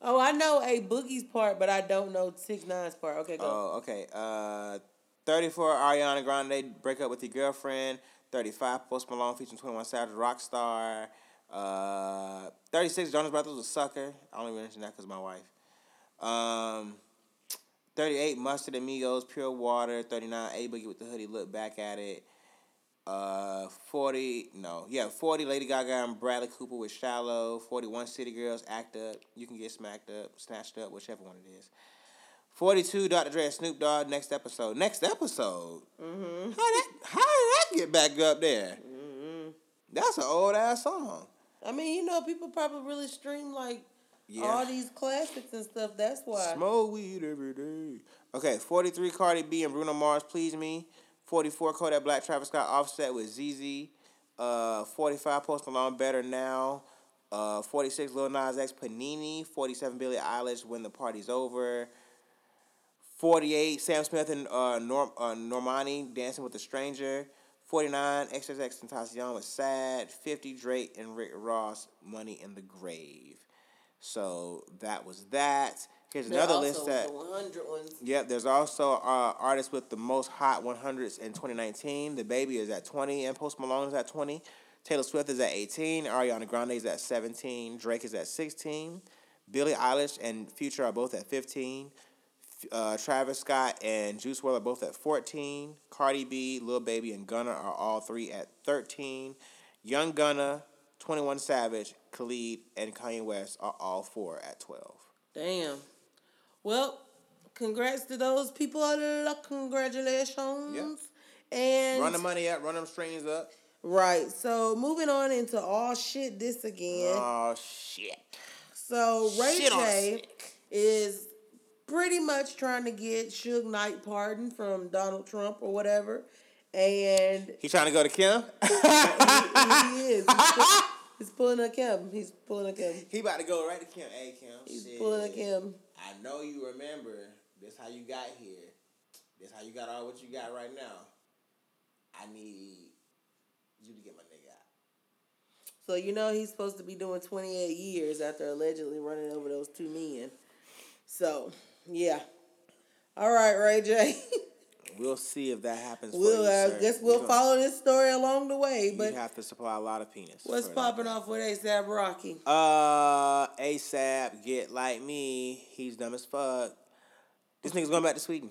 [0.07, 3.17] Oh, I know a Boogie's part, but I don't know Six Nine's part.
[3.21, 3.45] Okay, go.
[3.47, 4.07] Oh, okay.
[4.13, 4.79] Uh,
[5.27, 7.99] 34, Ariana Grande, Break Up With Your Girlfriend.
[8.31, 11.07] 35, Post Malone featuring 21 Savage, Rockstar.
[11.51, 14.13] Uh, 36, Jonas Brothers was Sucker.
[14.33, 15.41] I only mention that because my wife.
[16.21, 16.97] Um,
[17.97, 20.03] 38, Mustard Amigos, Pure Water.
[20.03, 22.25] 39, A Boogie with the Hoodie, Look Back at It.
[23.07, 27.59] Uh, 40, no, yeah, 40 Lady Gaga and Bradley Cooper with Shallow.
[27.59, 29.17] 41 City Girls Act Up.
[29.37, 31.71] You can get smacked up, snatched up, whichever one it is.
[32.55, 33.31] 42 Dr.
[33.31, 34.09] Dre Snoop Dogg.
[34.09, 34.77] Next episode.
[34.77, 35.83] Next episode.
[36.03, 36.51] Mm-hmm.
[36.51, 36.87] How that?
[37.05, 38.79] How did that get back up there?
[38.87, 39.49] Mm-hmm.
[39.93, 41.27] That's an old ass song.
[41.67, 43.83] I mean, you know, people probably really stream like
[44.29, 44.45] Yeah.
[44.45, 45.93] all these classics and stuff.
[45.97, 46.53] That's why.
[46.55, 48.01] Smoke weed every day.
[48.35, 50.87] Okay, 43 Cardi B and Bruno Mars, Please Me.
[51.27, 53.89] 44 Kodak Black, Travis Scott, Offset with ZEZE.
[54.39, 56.83] Uh, 45 Post Malone, Better Now.
[57.33, 59.47] Uh, 46 Lil Nas X, Panini.
[59.47, 61.89] 47 Billie Eilish, When the Party's Over.
[63.25, 67.27] 48 Sam Smith and uh, Norm, uh, Normani, Dancing with a Stranger.
[67.65, 70.11] 49 XXX Tentacion with Sad.
[70.11, 73.39] 50 Drake and Rick Ross, Money in the Grave.
[73.99, 75.89] So that was that.
[76.13, 77.07] Here's There another list that.
[77.07, 77.93] the 100 ones.
[78.03, 82.19] Yep, there's also uh, artists with the most hot 100s in 2019.
[82.19, 84.43] DaBaby is at 20, and Post Malone is at 20.
[84.85, 86.05] Taylor Swift is at 18.
[86.05, 87.79] Ariana Grande is at 17.
[87.79, 89.01] Drake is at 16.
[89.51, 91.91] Billie Eilish and Future are both at 15.
[92.73, 95.75] Uh, Travis Scott and Juice WRLD are both at 14.
[95.91, 99.35] Cardi B, Lil Baby, and Gunna are all three at 13.
[99.83, 100.63] Young Gunna,
[101.01, 104.97] 21 Savage, Khalid, and Kanye West are all four at 12.
[105.35, 105.77] Damn.
[106.63, 107.01] Well,
[107.55, 108.81] congrats to those people.
[109.49, 111.01] Congratulations.
[111.53, 113.51] And Run the money up, run them strings up.
[113.83, 114.29] right.
[114.31, 117.15] So moving on into all shit this again.
[117.17, 118.19] Oh, shit.
[118.73, 120.23] So Ray Shit J
[120.71, 121.27] is
[121.87, 126.23] pretty much trying to get Suge Knight pardon from Donald Trump or whatever,
[126.73, 128.43] and He trying to go to Kim?
[128.63, 128.69] he
[130.13, 130.27] is.
[130.27, 130.83] He's,
[131.19, 132.11] he's pulling a Kim.
[132.11, 132.95] He's pulling a Kim.
[133.11, 134.09] He about to go right to Kim.
[134.11, 134.49] Hey, Kim.
[134.67, 134.99] He's shit.
[134.99, 135.75] pulling a Kim.
[135.99, 137.13] I know you remember.
[137.61, 138.71] This how you got here.
[139.41, 141.07] This how you got all what you got right now.
[142.21, 142.91] I need
[143.81, 144.67] you to get my nigga out.
[145.87, 149.69] So you know he's supposed to be doing 28 years after allegedly running over those
[149.69, 150.31] two men.
[151.07, 151.53] So
[151.91, 152.21] yeah.
[153.17, 154.17] All right, Ray J.
[154.97, 156.15] We'll see if that happens.
[156.15, 158.95] we'll you, uh, guess we'll gonna- follow this story along the way.
[158.97, 160.43] But you have to supply a lot of penis.
[160.45, 162.37] what's popping off with ASAP Rocky?
[162.47, 165.55] Uh, ASAP, get like me.
[165.73, 166.77] He's dumb as fuck.
[167.65, 168.51] This nigga's going back to Sweden.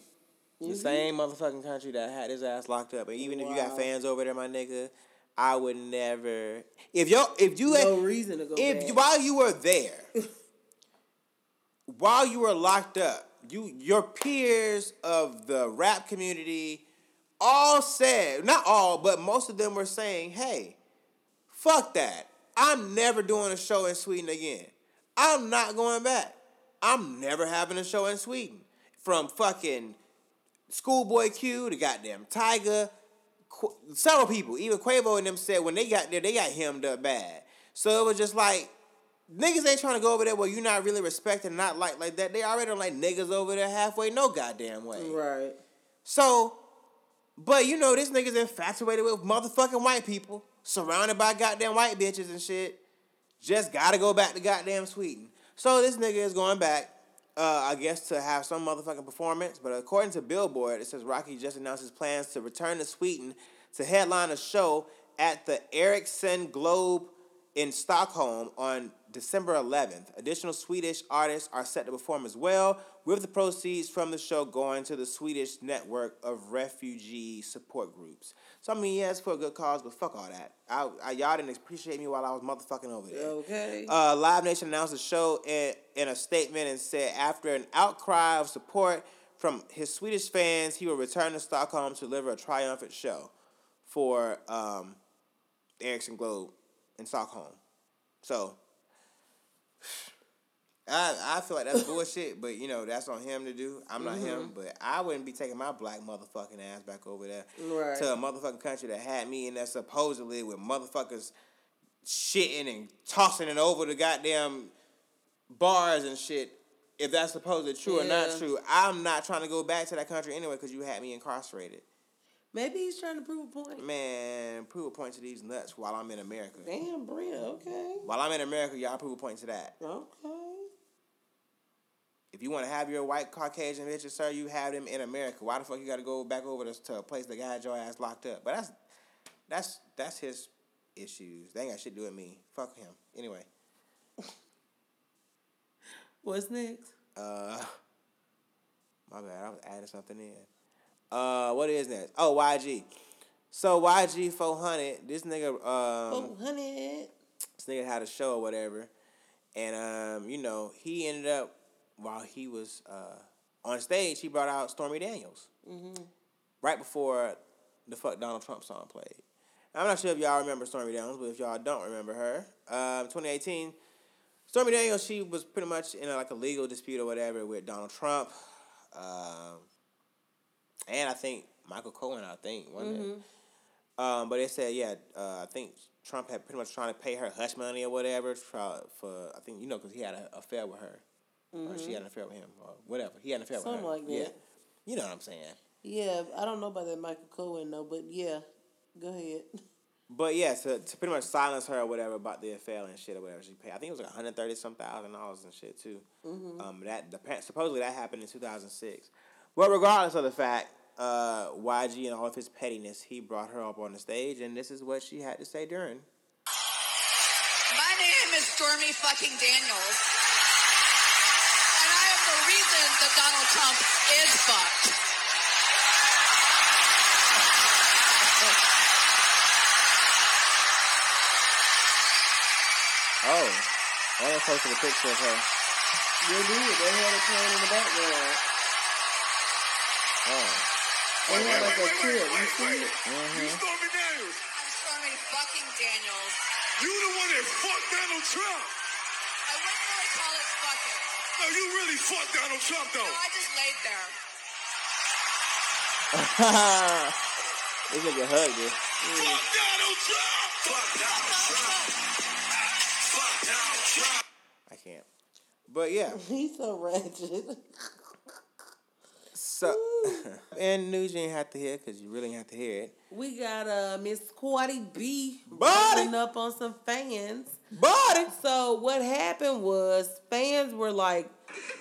[0.59, 3.07] The same motherfucking country that had his ass locked up.
[3.07, 4.89] And even if you got fans over there, my nigga,
[5.38, 6.61] I would never.
[6.93, 8.88] If yo, if you had No had, reason to go if back.
[8.89, 9.93] you, while you were there,
[11.86, 16.86] while you were locked up, you your peers of the rap community
[17.41, 20.77] all said, not all, but most of them were saying, "Hey,
[21.51, 22.29] fuck that.
[22.55, 24.65] I'm never doing a show in Sweden again.
[25.17, 26.36] I'm not going back.
[26.81, 28.61] I'm never having a show in Sweden."
[28.99, 29.95] From fucking
[30.69, 32.89] Schoolboy Q to goddamn Tyga,
[33.93, 37.01] several people, even Quavo and them said when they got there, they got hemmed up
[37.01, 37.43] bad.
[37.73, 38.69] So it was just like
[39.32, 42.15] niggas ain't trying to go over there where you're not really respecting, not like like
[42.17, 42.34] that.
[42.34, 45.09] They already don't like niggas over there halfway, no goddamn way.
[45.09, 45.53] Right.
[46.03, 46.57] So,
[47.38, 52.30] but you know, this nigga's infatuated with motherfucking white people, surrounded by goddamn white bitches
[52.30, 52.80] and shit.
[53.41, 55.28] Just gotta go back to goddamn Sweden.
[55.55, 56.89] So this nigga is going back,
[57.38, 59.59] uh, I guess, to have some motherfucking performance.
[59.61, 63.36] But according to Billboard, it says Rocky just announced his plans to return to Sweden
[63.76, 64.88] to headline a show
[65.19, 67.03] at the Ericsson Globe
[67.56, 70.18] in Stockholm on December 11th.
[70.18, 74.43] Additional Swedish artists are set to perform as well, with the proceeds from the show
[74.43, 78.34] going to the Swedish network of refugee support groups.
[78.62, 80.54] So I mean, yeah, it's for a good cause, but fuck all that.
[80.68, 83.28] I, I y'all didn't appreciate me while I was motherfucking over there.
[83.28, 83.86] Okay.
[83.88, 88.39] Uh, Live Nation announced the show in, in a statement and said after an outcry
[88.39, 89.06] of support
[89.38, 93.30] from his Swedish fans, he will return to Stockholm to deliver a triumphant show
[93.86, 94.95] for um,
[95.82, 96.51] Ericsson Globe
[97.00, 97.54] in Stockholm.
[98.22, 98.56] So
[100.88, 103.82] I I feel like that's bullshit, but you know that's on him to do.
[103.89, 104.54] I'm not him, mm-hmm.
[104.54, 107.98] but I wouldn't be taking my black motherfucking ass back over there Right.
[107.98, 111.32] to a motherfucking country that had me in there supposedly with motherfuckers
[112.06, 114.66] shitting and tossing it over the goddamn
[115.50, 116.52] bars and shit.
[117.00, 120.08] If that's supposedly true or not true, I'm not trying to go back to that
[120.08, 121.82] country anyway because you had me incarcerated.
[122.56, 123.84] Maybe he's trying to prove a point.
[123.86, 126.60] Man, prove a point to these nuts while I'm in America.
[126.66, 127.36] Damn, Bria.
[127.36, 127.95] Okay.
[128.06, 129.76] While I'm in America, y'all prove a point to that.
[129.82, 130.30] Okay.
[132.32, 135.43] If you want to have your white Caucasian bitches, sir, you have them in America.
[135.43, 137.64] Why the fuck you got to go back over to, to a place that got
[137.64, 138.43] your ass locked up?
[138.43, 138.72] But that's
[139.49, 140.47] that's that's his
[140.95, 141.54] issues.
[141.54, 142.39] They ain't got shit to do with me.
[142.56, 142.89] Fuck him.
[143.18, 143.43] Anyway,
[146.22, 146.93] What's next?
[147.18, 147.64] uh,
[149.12, 149.43] my bad.
[149.43, 150.34] I was adding something in.
[151.14, 152.11] Uh, what is next?
[152.18, 152.84] Oh, YG.
[153.51, 157.07] So YG four hundred, this nigga um Oh, honey.
[157.55, 158.89] this nigga had a show or whatever,
[159.55, 161.55] and um, you know, he ended up
[161.97, 163.20] while he was uh
[163.64, 166.03] on stage, he brought out Stormy Daniels Mhm.
[166.64, 167.38] right before
[167.88, 169.22] the fuck Donald Trump song played.
[169.76, 172.38] I'm not sure if y'all remember Stormy Daniels, but if y'all don't remember her,
[172.70, 173.72] um, 2018,
[174.47, 177.66] Stormy Daniels, she was pretty much in a, like a legal dispute or whatever with
[177.66, 178.30] Donald Trump,
[178.95, 179.59] um,
[180.88, 182.24] and I think Michael Cohen.
[182.24, 183.17] I think wasn't it?
[183.97, 187.15] Um, but they said, yeah, uh, I think Trump had pretty much trying to pay
[187.15, 190.28] her hush money or whatever for, for I think you know because he had an
[190.34, 190.99] affair with her,
[191.53, 193.13] or she had an affair with him, or whatever.
[193.21, 193.97] He had an affair Something with her.
[193.97, 194.36] Something like Yeah, that.
[194.86, 195.39] you know what I'm saying.
[195.84, 198.39] Yeah, I don't know about that Michael Cohen though, but yeah,
[198.99, 199.41] go ahead.
[200.15, 203.17] But yeah, to, to pretty much silence her or whatever about the affair and shit
[203.17, 203.71] or whatever she paid.
[203.71, 206.01] I think it was like 130 some thousand dollars and shit too.
[206.59, 209.09] Um, that the, supposedly that happened in 2006.
[209.56, 213.64] But regardless of the fact, uh, YG and all of his pettiness, he brought her
[213.64, 215.99] up on the stage, and this is what she had to say during.
[217.78, 219.97] My name is Stormy fucking Daniels.
[221.86, 224.89] And I am the reason that Donald Trump is fucked.
[233.26, 233.47] Oh,
[234.20, 235.38] I didn't posted a picture of her.
[236.28, 236.76] You They did.
[236.76, 238.53] They had a playing in the background.
[240.24, 240.47] Oh,
[241.28, 242.15] They had like a clip.
[242.15, 242.88] You see it?
[242.88, 243.59] You mm-hmm.
[243.59, 244.38] Stormy Daniels.
[244.39, 246.34] I'm Stormy fucking Daniels.
[246.80, 248.63] You the one that fucked Donald Trump.
[248.63, 250.99] I wouldn't really call it fucking.
[251.43, 253.11] No, you really fucked Donald Trump No, though.
[253.11, 254.07] I just laid there.
[257.91, 258.71] this nigga hugged her.
[258.71, 260.47] Fuck Donald Trump.
[260.63, 261.88] Fuck Donald Trump.
[263.11, 264.24] Fuck Donald Trump.
[264.71, 265.07] I can't.
[265.67, 267.59] But yeah, He's so ratchet.
[269.54, 269.76] So
[270.60, 272.93] and news you ain't have to hear because you really ain't have to hear it.
[273.12, 275.99] We got uh Miss Cardi B Buddy.
[276.01, 277.47] running up on some fans.
[277.72, 281.30] Buddy, So what happened was fans were like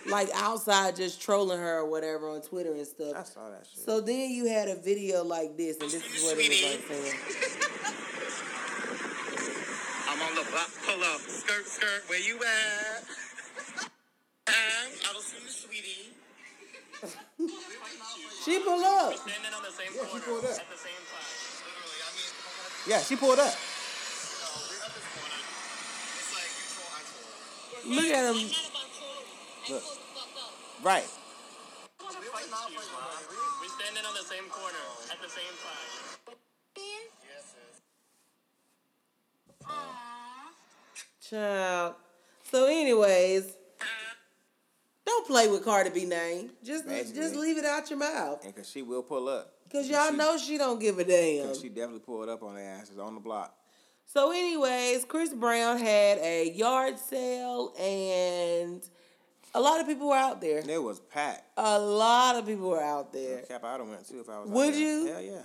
[0.06, 3.14] like outside just trolling her or whatever on Twitter and stuff.
[3.16, 3.84] I saw that shit.
[3.84, 6.82] So then you had a video like this, and this is what it was like
[6.88, 7.18] saying.
[10.08, 13.04] I'm on the block, pull up, skirt, skirt, where you at?
[14.48, 14.56] And
[15.08, 16.12] I was seeing sweetie.
[17.02, 19.14] She pulled up.
[19.16, 20.50] Standing on the same Yeah, she pulled up.
[20.50, 21.26] at the same time.
[21.66, 22.30] Literally, I mean,
[22.86, 23.50] yeah, she pulled up.
[23.50, 25.38] we're at this corner.
[26.14, 27.94] It's like you troll, I troll.
[27.96, 28.38] Look at him.
[29.70, 29.82] Look.
[30.82, 31.08] Right.
[32.02, 32.10] We're
[33.78, 36.36] standing on the same corner at the same time.
[37.26, 37.54] Yes,
[41.28, 41.94] Child.
[42.50, 43.56] So, anyways,
[45.04, 46.50] don't play with Cardi B name.
[46.62, 47.20] Just Basically.
[47.20, 48.44] just leave it out your mouth.
[48.44, 49.52] And cause she will pull up.
[49.70, 51.48] Cause y'all She- know she don't give a damn.
[51.48, 53.56] Cause she definitely pulled up on the asses on the block.
[54.04, 58.82] So, anyways, Chris Brown had a yard sale, and
[59.54, 60.58] a lot of people were out there.
[60.68, 61.44] It was packed.
[61.56, 63.38] A lot of people were out there.
[63.42, 64.50] Cap, I'd have went too if I was.
[64.50, 65.06] out Would you?
[65.06, 65.42] Hell yeah.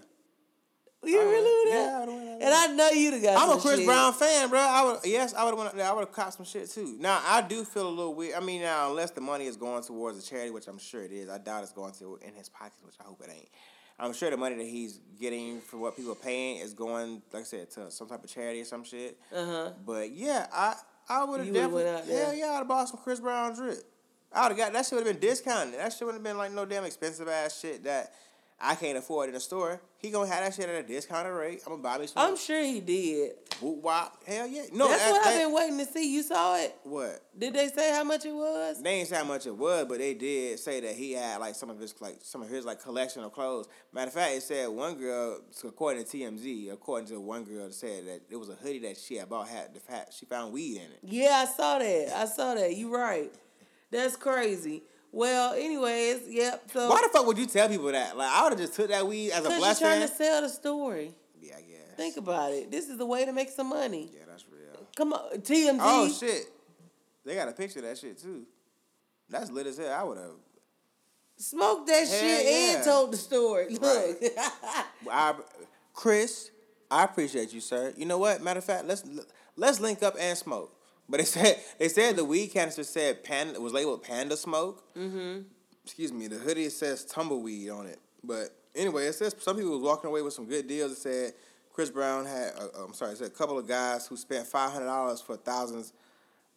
[1.08, 1.66] You really would.
[1.66, 1.96] would Yeah.
[1.96, 3.42] I would've And I know you'd have got.
[3.50, 3.86] I'm a Chris shit.
[3.86, 4.60] Brown fan, bro.
[4.60, 5.80] I would yes, I would have went.
[5.80, 6.96] I would have caught some shit too.
[7.00, 8.36] Now I do feel a little weird.
[8.36, 11.12] I mean, now unless the money is going towards a charity, which I'm sure it
[11.12, 13.50] is, I doubt it's going to in his pockets, which I hope it ain't.
[14.00, 17.42] I'm sure the money that he's getting for what people are paying is going, like
[17.42, 19.18] I said, to some type of charity or some shit.
[19.34, 19.70] Uh huh.
[19.86, 20.76] But yeah, I
[21.10, 22.26] I would have definitely out there.
[22.26, 23.80] hell yeah, I'd have bought some Chris Brown drip.
[24.32, 25.80] I would have got that shit would have been discounted.
[25.80, 28.14] That shit would have been like no damn expensive ass shit that
[28.60, 29.80] I can't afford it in the store.
[30.00, 31.62] He gonna have that shit at a discounted rate.
[31.66, 32.28] I'm gonna buy me some.
[32.28, 33.34] I'm sure he did.
[33.62, 34.24] Whoop wop.
[34.26, 34.64] Hell yeah.
[34.74, 36.12] No, That's that- what that- I've been waiting to see.
[36.14, 36.76] You saw it?
[36.84, 37.24] What?
[37.38, 38.82] Did they say how much it was?
[38.82, 41.54] They ain't say how much it was, but they did say that he had like
[41.56, 43.68] some of his like some of his like collection of clothes.
[43.94, 48.08] Matter of fact, it said one girl, according to TMZ, according to one girl, said
[48.08, 50.78] that it was a hoodie that she had bought had the fact she found weed
[50.78, 51.00] in it.
[51.04, 52.12] Yeah, I saw that.
[52.16, 52.76] I saw that.
[52.76, 53.32] You right.
[53.92, 54.84] That's crazy.
[55.12, 56.64] Well, anyways, yep.
[56.72, 58.18] So Why the fuck would you tell people that?
[58.18, 59.88] Like I would have just took that weed as a because you're blessing.
[59.88, 61.12] trying to sell the story.
[61.42, 61.96] yeah, I guess.
[61.96, 62.70] Think about it.
[62.72, 64.10] This is the way to make some money.
[64.14, 64.86] Yeah, that's real.
[64.96, 65.78] Come on, TMZ.
[65.82, 66.46] Oh shit,
[67.26, 68.44] they got a picture of that shit too.
[69.30, 69.94] That's lit as hell.
[69.94, 70.32] I would have.
[71.40, 72.76] Smoked that Hell shit yeah.
[72.78, 73.68] and told the story.
[73.76, 74.18] Look.
[75.12, 75.36] I,
[75.94, 76.50] Chris,
[76.90, 77.94] I appreciate you, sir.
[77.96, 78.42] You know what?
[78.42, 79.04] Matter of fact, let's
[79.56, 80.74] let's link up and smoke.
[81.10, 84.84] But they said they said the weed canister said panda was labeled panda smoke.
[84.96, 85.42] Mm-hmm.
[85.84, 86.28] Excuse me.
[86.28, 88.00] The hoodie says tumbleweed on it.
[88.24, 90.92] But anyway, it says some people was walking away with some good deals.
[90.92, 91.34] It said
[91.72, 92.52] Chris Brown had.
[92.60, 93.14] Uh, I'm sorry.
[93.14, 95.94] It said a couple of guys who spent five hundred dollars for thousands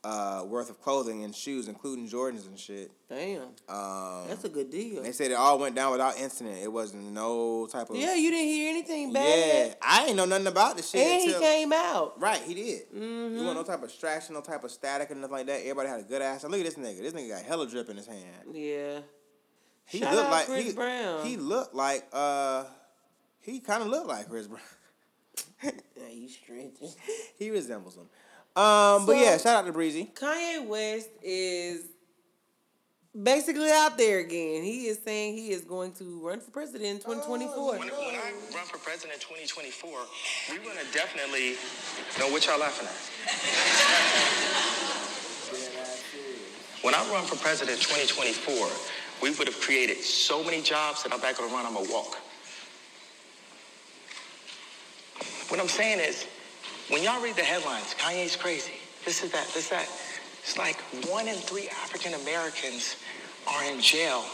[0.02, 2.90] uh, worth of clothing and shoes, including Jordans and shit.
[3.08, 5.02] Damn, Um, that's a good deal.
[5.02, 6.58] they said it all went down without incident.
[6.62, 9.68] It wasn't no type of Yeah, you didn't hear anything bad.
[9.68, 11.00] Yeah, I ain't know nothing about the shit.
[11.06, 12.18] and he came out.
[12.20, 12.90] Right, he did.
[12.94, 13.38] Mm-hmm.
[13.38, 15.60] You want no type of distraction, no type of static, and nothing like that.
[15.60, 16.44] Everybody had a good ass.
[16.44, 17.00] And look at this nigga.
[17.00, 18.24] This nigga got hella drip in his hand.
[18.54, 19.00] Yeah.
[19.84, 21.26] He Shout looked like Chris he, Brown.
[21.26, 22.64] he looked like uh
[23.40, 24.62] he kind of looked like Chris Brown.
[25.96, 26.72] Yeah, you stretching.
[27.38, 28.06] he resembles him.
[28.56, 30.10] Um, but yeah, shout out to Breezy.
[30.14, 31.82] Kanye West is
[33.20, 34.62] basically out there again.
[34.62, 37.78] He is saying he is going to run for president in 2024.
[37.78, 39.90] When, when I run for president in 2024,
[40.50, 41.56] we're gonna definitely.
[42.18, 42.94] know what y'all laughing at?
[46.82, 48.68] When I run for president in 2024,
[49.22, 51.66] we would have created so many jobs that I'm back on the run.
[51.66, 52.16] I'm gonna walk.
[55.48, 56.26] What I'm saying is,
[56.90, 58.74] when y'all read the headlines, Kanye's crazy.
[59.04, 59.46] This is that.
[59.54, 59.88] This that.
[60.42, 62.96] It's like one in three African Americans
[63.46, 64.24] are in jail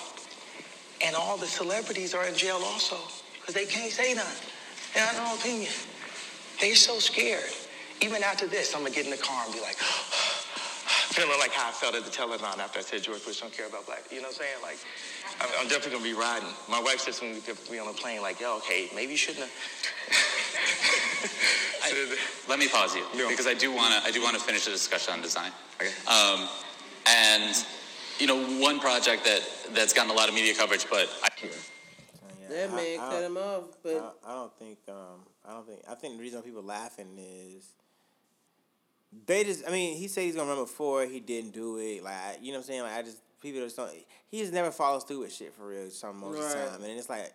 [1.05, 2.97] and all the celebrities are in jail also
[3.39, 4.49] because they can't say nothing.
[4.95, 5.71] They have no opinion.
[6.61, 7.51] They're so scared.
[8.01, 9.77] Even after this, I'm gonna get in the car and be like,
[11.13, 13.67] feeling like how I felt at the telethon after I said George Bush don't care
[13.67, 14.05] about black.
[14.11, 14.63] You know what I'm saying?
[14.63, 14.79] Like,
[15.41, 16.49] I'm, I'm definitely gonna be riding.
[16.69, 19.45] My wife says when we be on the plane, like, yo, okay, maybe you shouldn't
[19.45, 19.53] have.
[22.49, 23.29] Let me pause you Yeah.
[23.29, 24.09] because I do want to.
[24.09, 25.51] I do want to finish the discussion on design.
[25.81, 25.91] Okay.
[26.07, 26.49] Um,
[27.07, 27.55] and
[28.19, 31.29] you know, one project that that's gotten a lot of media coverage, but I,
[32.49, 35.67] That man I- I- cut him off, but I, I don't think um I don't
[35.67, 37.65] think I think the reason people laughing is
[39.27, 42.39] they just I mean he said he's gonna run before he didn't do it like
[42.41, 43.19] you know what I'm saying like I just
[43.53, 43.91] people just don't
[44.29, 46.99] he just never follows through with shit for real some most of the time and
[46.99, 47.33] it's like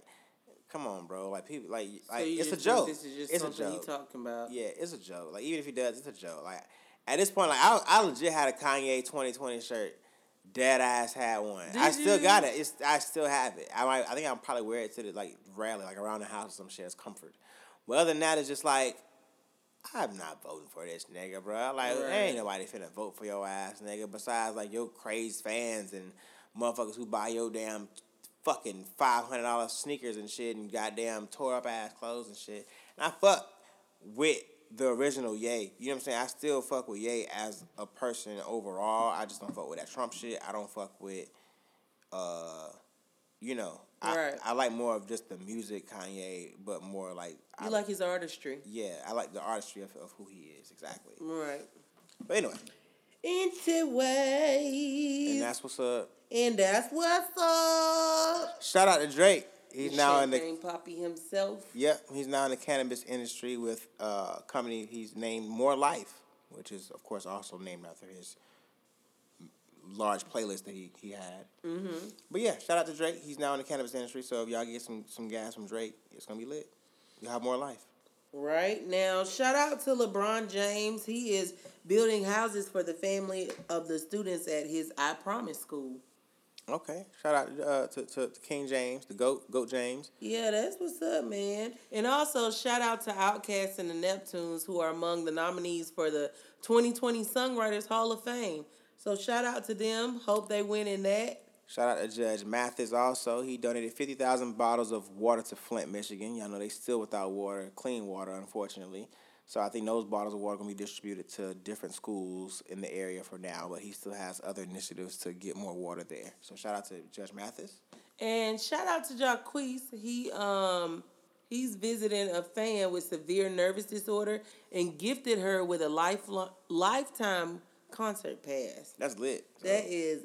[0.72, 3.44] come on bro like people like so like it's a joke This is just it's
[3.44, 4.52] a something he joke talking about.
[4.52, 6.62] yeah it's a joke like even if he does it's a joke like
[7.08, 9.98] at this point like I I legit had a Kanye twenty twenty shirt.
[10.54, 11.66] Dead ass had one.
[11.78, 12.24] I still you?
[12.24, 12.54] got it.
[12.56, 13.70] It's I still have it.
[13.74, 16.26] I might, I think I'll probably wear it to the like rarely, like around the
[16.26, 17.36] house or some shit as comfort.
[17.88, 18.98] But other than that, it's just like
[19.94, 21.74] I'm not voting for this nigga, bro.
[21.76, 22.12] Like Right.
[22.12, 24.10] ain't nobody finna vote for your ass, nigga.
[24.10, 26.12] Besides like your crazed fans and
[26.58, 27.88] motherfuckers who buy your damn
[28.44, 32.68] fucking five hundred dollar sneakers and shit and goddamn tore up ass clothes and shit.
[32.98, 33.48] And I fuck
[34.16, 34.38] with
[34.74, 35.74] the original Ye.
[35.80, 36.18] You know what I'm saying?
[36.18, 39.10] I still fuck with Ye as a person overall.
[39.10, 40.40] I just don't fuck with that Trump shit.
[40.48, 41.30] I don't fuck with
[42.12, 42.70] uh
[43.40, 44.34] you know, I, Right.
[44.44, 48.02] I like more of just the music Kanye, but more like You I, like his
[48.02, 51.14] artistry, yeah, I like the artistry of, of who he is exactly.
[51.20, 51.62] right?
[52.28, 52.54] But anyway,
[53.24, 56.10] Into ways, and that's what's up.
[56.32, 58.62] and that's what's up.
[58.64, 59.48] Shout out to Drake.
[59.74, 61.66] He's now in the Poppy himself.
[61.74, 66.14] Yep, he's now in the cannabis industry with uh, a company he's named More Life,
[66.50, 68.36] which is of course also named after his
[69.96, 71.46] large playlist that he, he had.
[71.66, 72.08] Mm-hmm.
[72.30, 73.22] But yeah, shout out to Drake.
[73.24, 75.96] He's now in the cannabis industry, so if y'all get some some gas from Drake,
[76.16, 76.68] it's gonna be lit.
[77.22, 77.86] You'll have more life.
[78.34, 81.06] Right now, shout out to LeBron James.
[81.06, 81.54] He is
[81.86, 85.98] building houses for the family of the students at his I Promise school.
[86.70, 90.12] Okay, shout out uh, to, to to King James, the goat goat James.
[90.20, 91.74] Yeah, that's what's up, man.
[91.92, 96.10] And also shout out to Outkast and the Neptunes who are among the nominees for
[96.10, 96.32] the
[96.62, 98.64] 2020 Songwriters Hall of Fame.
[99.04, 100.22] So shout out to them.
[100.28, 101.42] Hope they win in that.
[101.66, 103.42] Shout out to Judge Mathis also.
[103.42, 106.36] He donated 50,000 bottles of water to Flint, Michigan.
[106.36, 109.08] Y'all know they still without water, clean water, unfortunately.
[109.48, 112.62] So I think those bottles of water are going to be distributed to different schools
[112.70, 116.04] in the area for now, but he still has other initiatives to get more water
[116.04, 116.34] there.
[116.42, 117.80] So shout out to Judge Mathis.
[118.20, 119.82] And shout out to Jacquees.
[120.00, 121.04] He um
[121.50, 126.30] he's visiting a fan with severe nervous disorder and gifted her with a life
[126.70, 127.62] lifetime
[127.92, 128.94] concert pass.
[128.98, 129.46] That's lit.
[129.62, 130.24] So That is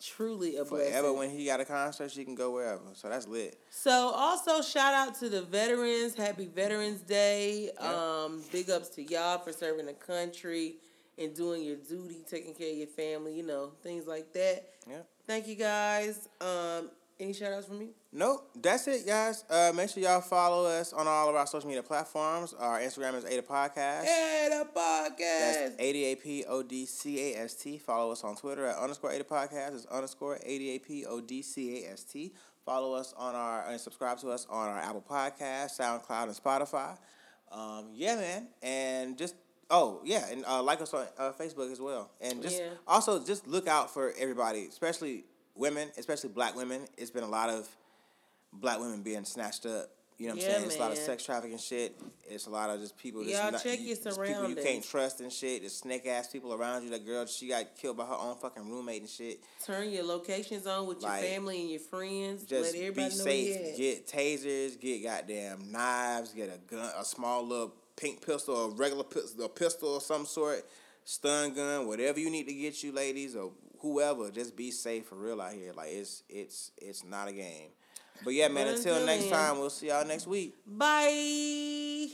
[0.00, 0.90] truly a blessing.
[0.92, 2.80] forever when he got a concert, she can go wherever.
[2.94, 3.58] So that's lit.
[3.70, 6.14] So also shout out to the veterans.
[6.14, 7.70] Happy Veterans Day.
[7.80, 8.24] Yeah.
[8.24, 10.76] Um, big ups to y'all for serving the country
[11.18, 14.70] and doing your duty, taking care of your family, you know, things like that.
[14.88, 14.98] Yeah.
[15.26, 16.28] Thank you guys.
[16.40, 16.90] Um,
[17.20, 17.88] any shout outs from you?
[18.12, 19.44] Nope, that's it, guys.
[19.50, 22.54] Uh, make sure y'all follow us on all of our social media platforms.
[22.58, 24.04] Our Instagram is Ada Podcast.
[24.04, 25.74] Hey, the That's podcast.
[25.78, 27.78] A D A P O D C A S T.
[27.78, 29.74] Follow us on Twitter at underscore A Podcast.
[29.74, 32.32] It's underscore A D A P O D C A S T.
[32.64, 36.96] Follow us on our and subscribe to us on our Apple Podcast, SoundCloud, and Spotify.
[37.50, 39.34] Um, yeah, man, and just
[39.70, 42.10] oh yeah, and uh, like us on uh, Facebook as well.
[42.20, 42.68] And just Yeah.
[42.86, 45.24] also just look out for everybody, especially
[45.58, 46.82] women, especially Black women.
[46.96, 47.68] It's been a lot of
[48.52, 50.66] Black women being snatched up You know what Yeah, I'm saying?
[50.66, 52.00] It's a lot of sex trafficking shit.
[52.28, 53.22] It's a lot of just people.
[53.22, 55.60] Just Y'all not, check you, your people you can't trust and shit.
[55.60, 56.90] There's snake ass people around you.
[56.90, 59.40] That girl, she got killed by her own fucking roommate and shit.
[59.64, 62.44] Turn your locations on with your Like, family and your friends.
[62.44, 63.76] Just Let everybody be safe.
[63.76, 64.80] Get tasers.
[64.80, 66.32] Get goddamn knives.
[66.32, 70.26] Get a gun, a small little pink pistol, a regular pistol, a pistol of some
[70.26, 70.64] sort,
[71.04, 74.30] stun gun, whatever you need to get you, ladies or whoever.
[74.30, 75.72] Just be safe for real out here.
[75.76, 77.68] Like it's it's it's not a game.
[78.24, 78.66] But yeah, man.
[78.68, 80.54] Until until next then- time, we'll see y'all next week.
[80.66, 82.08] Bye.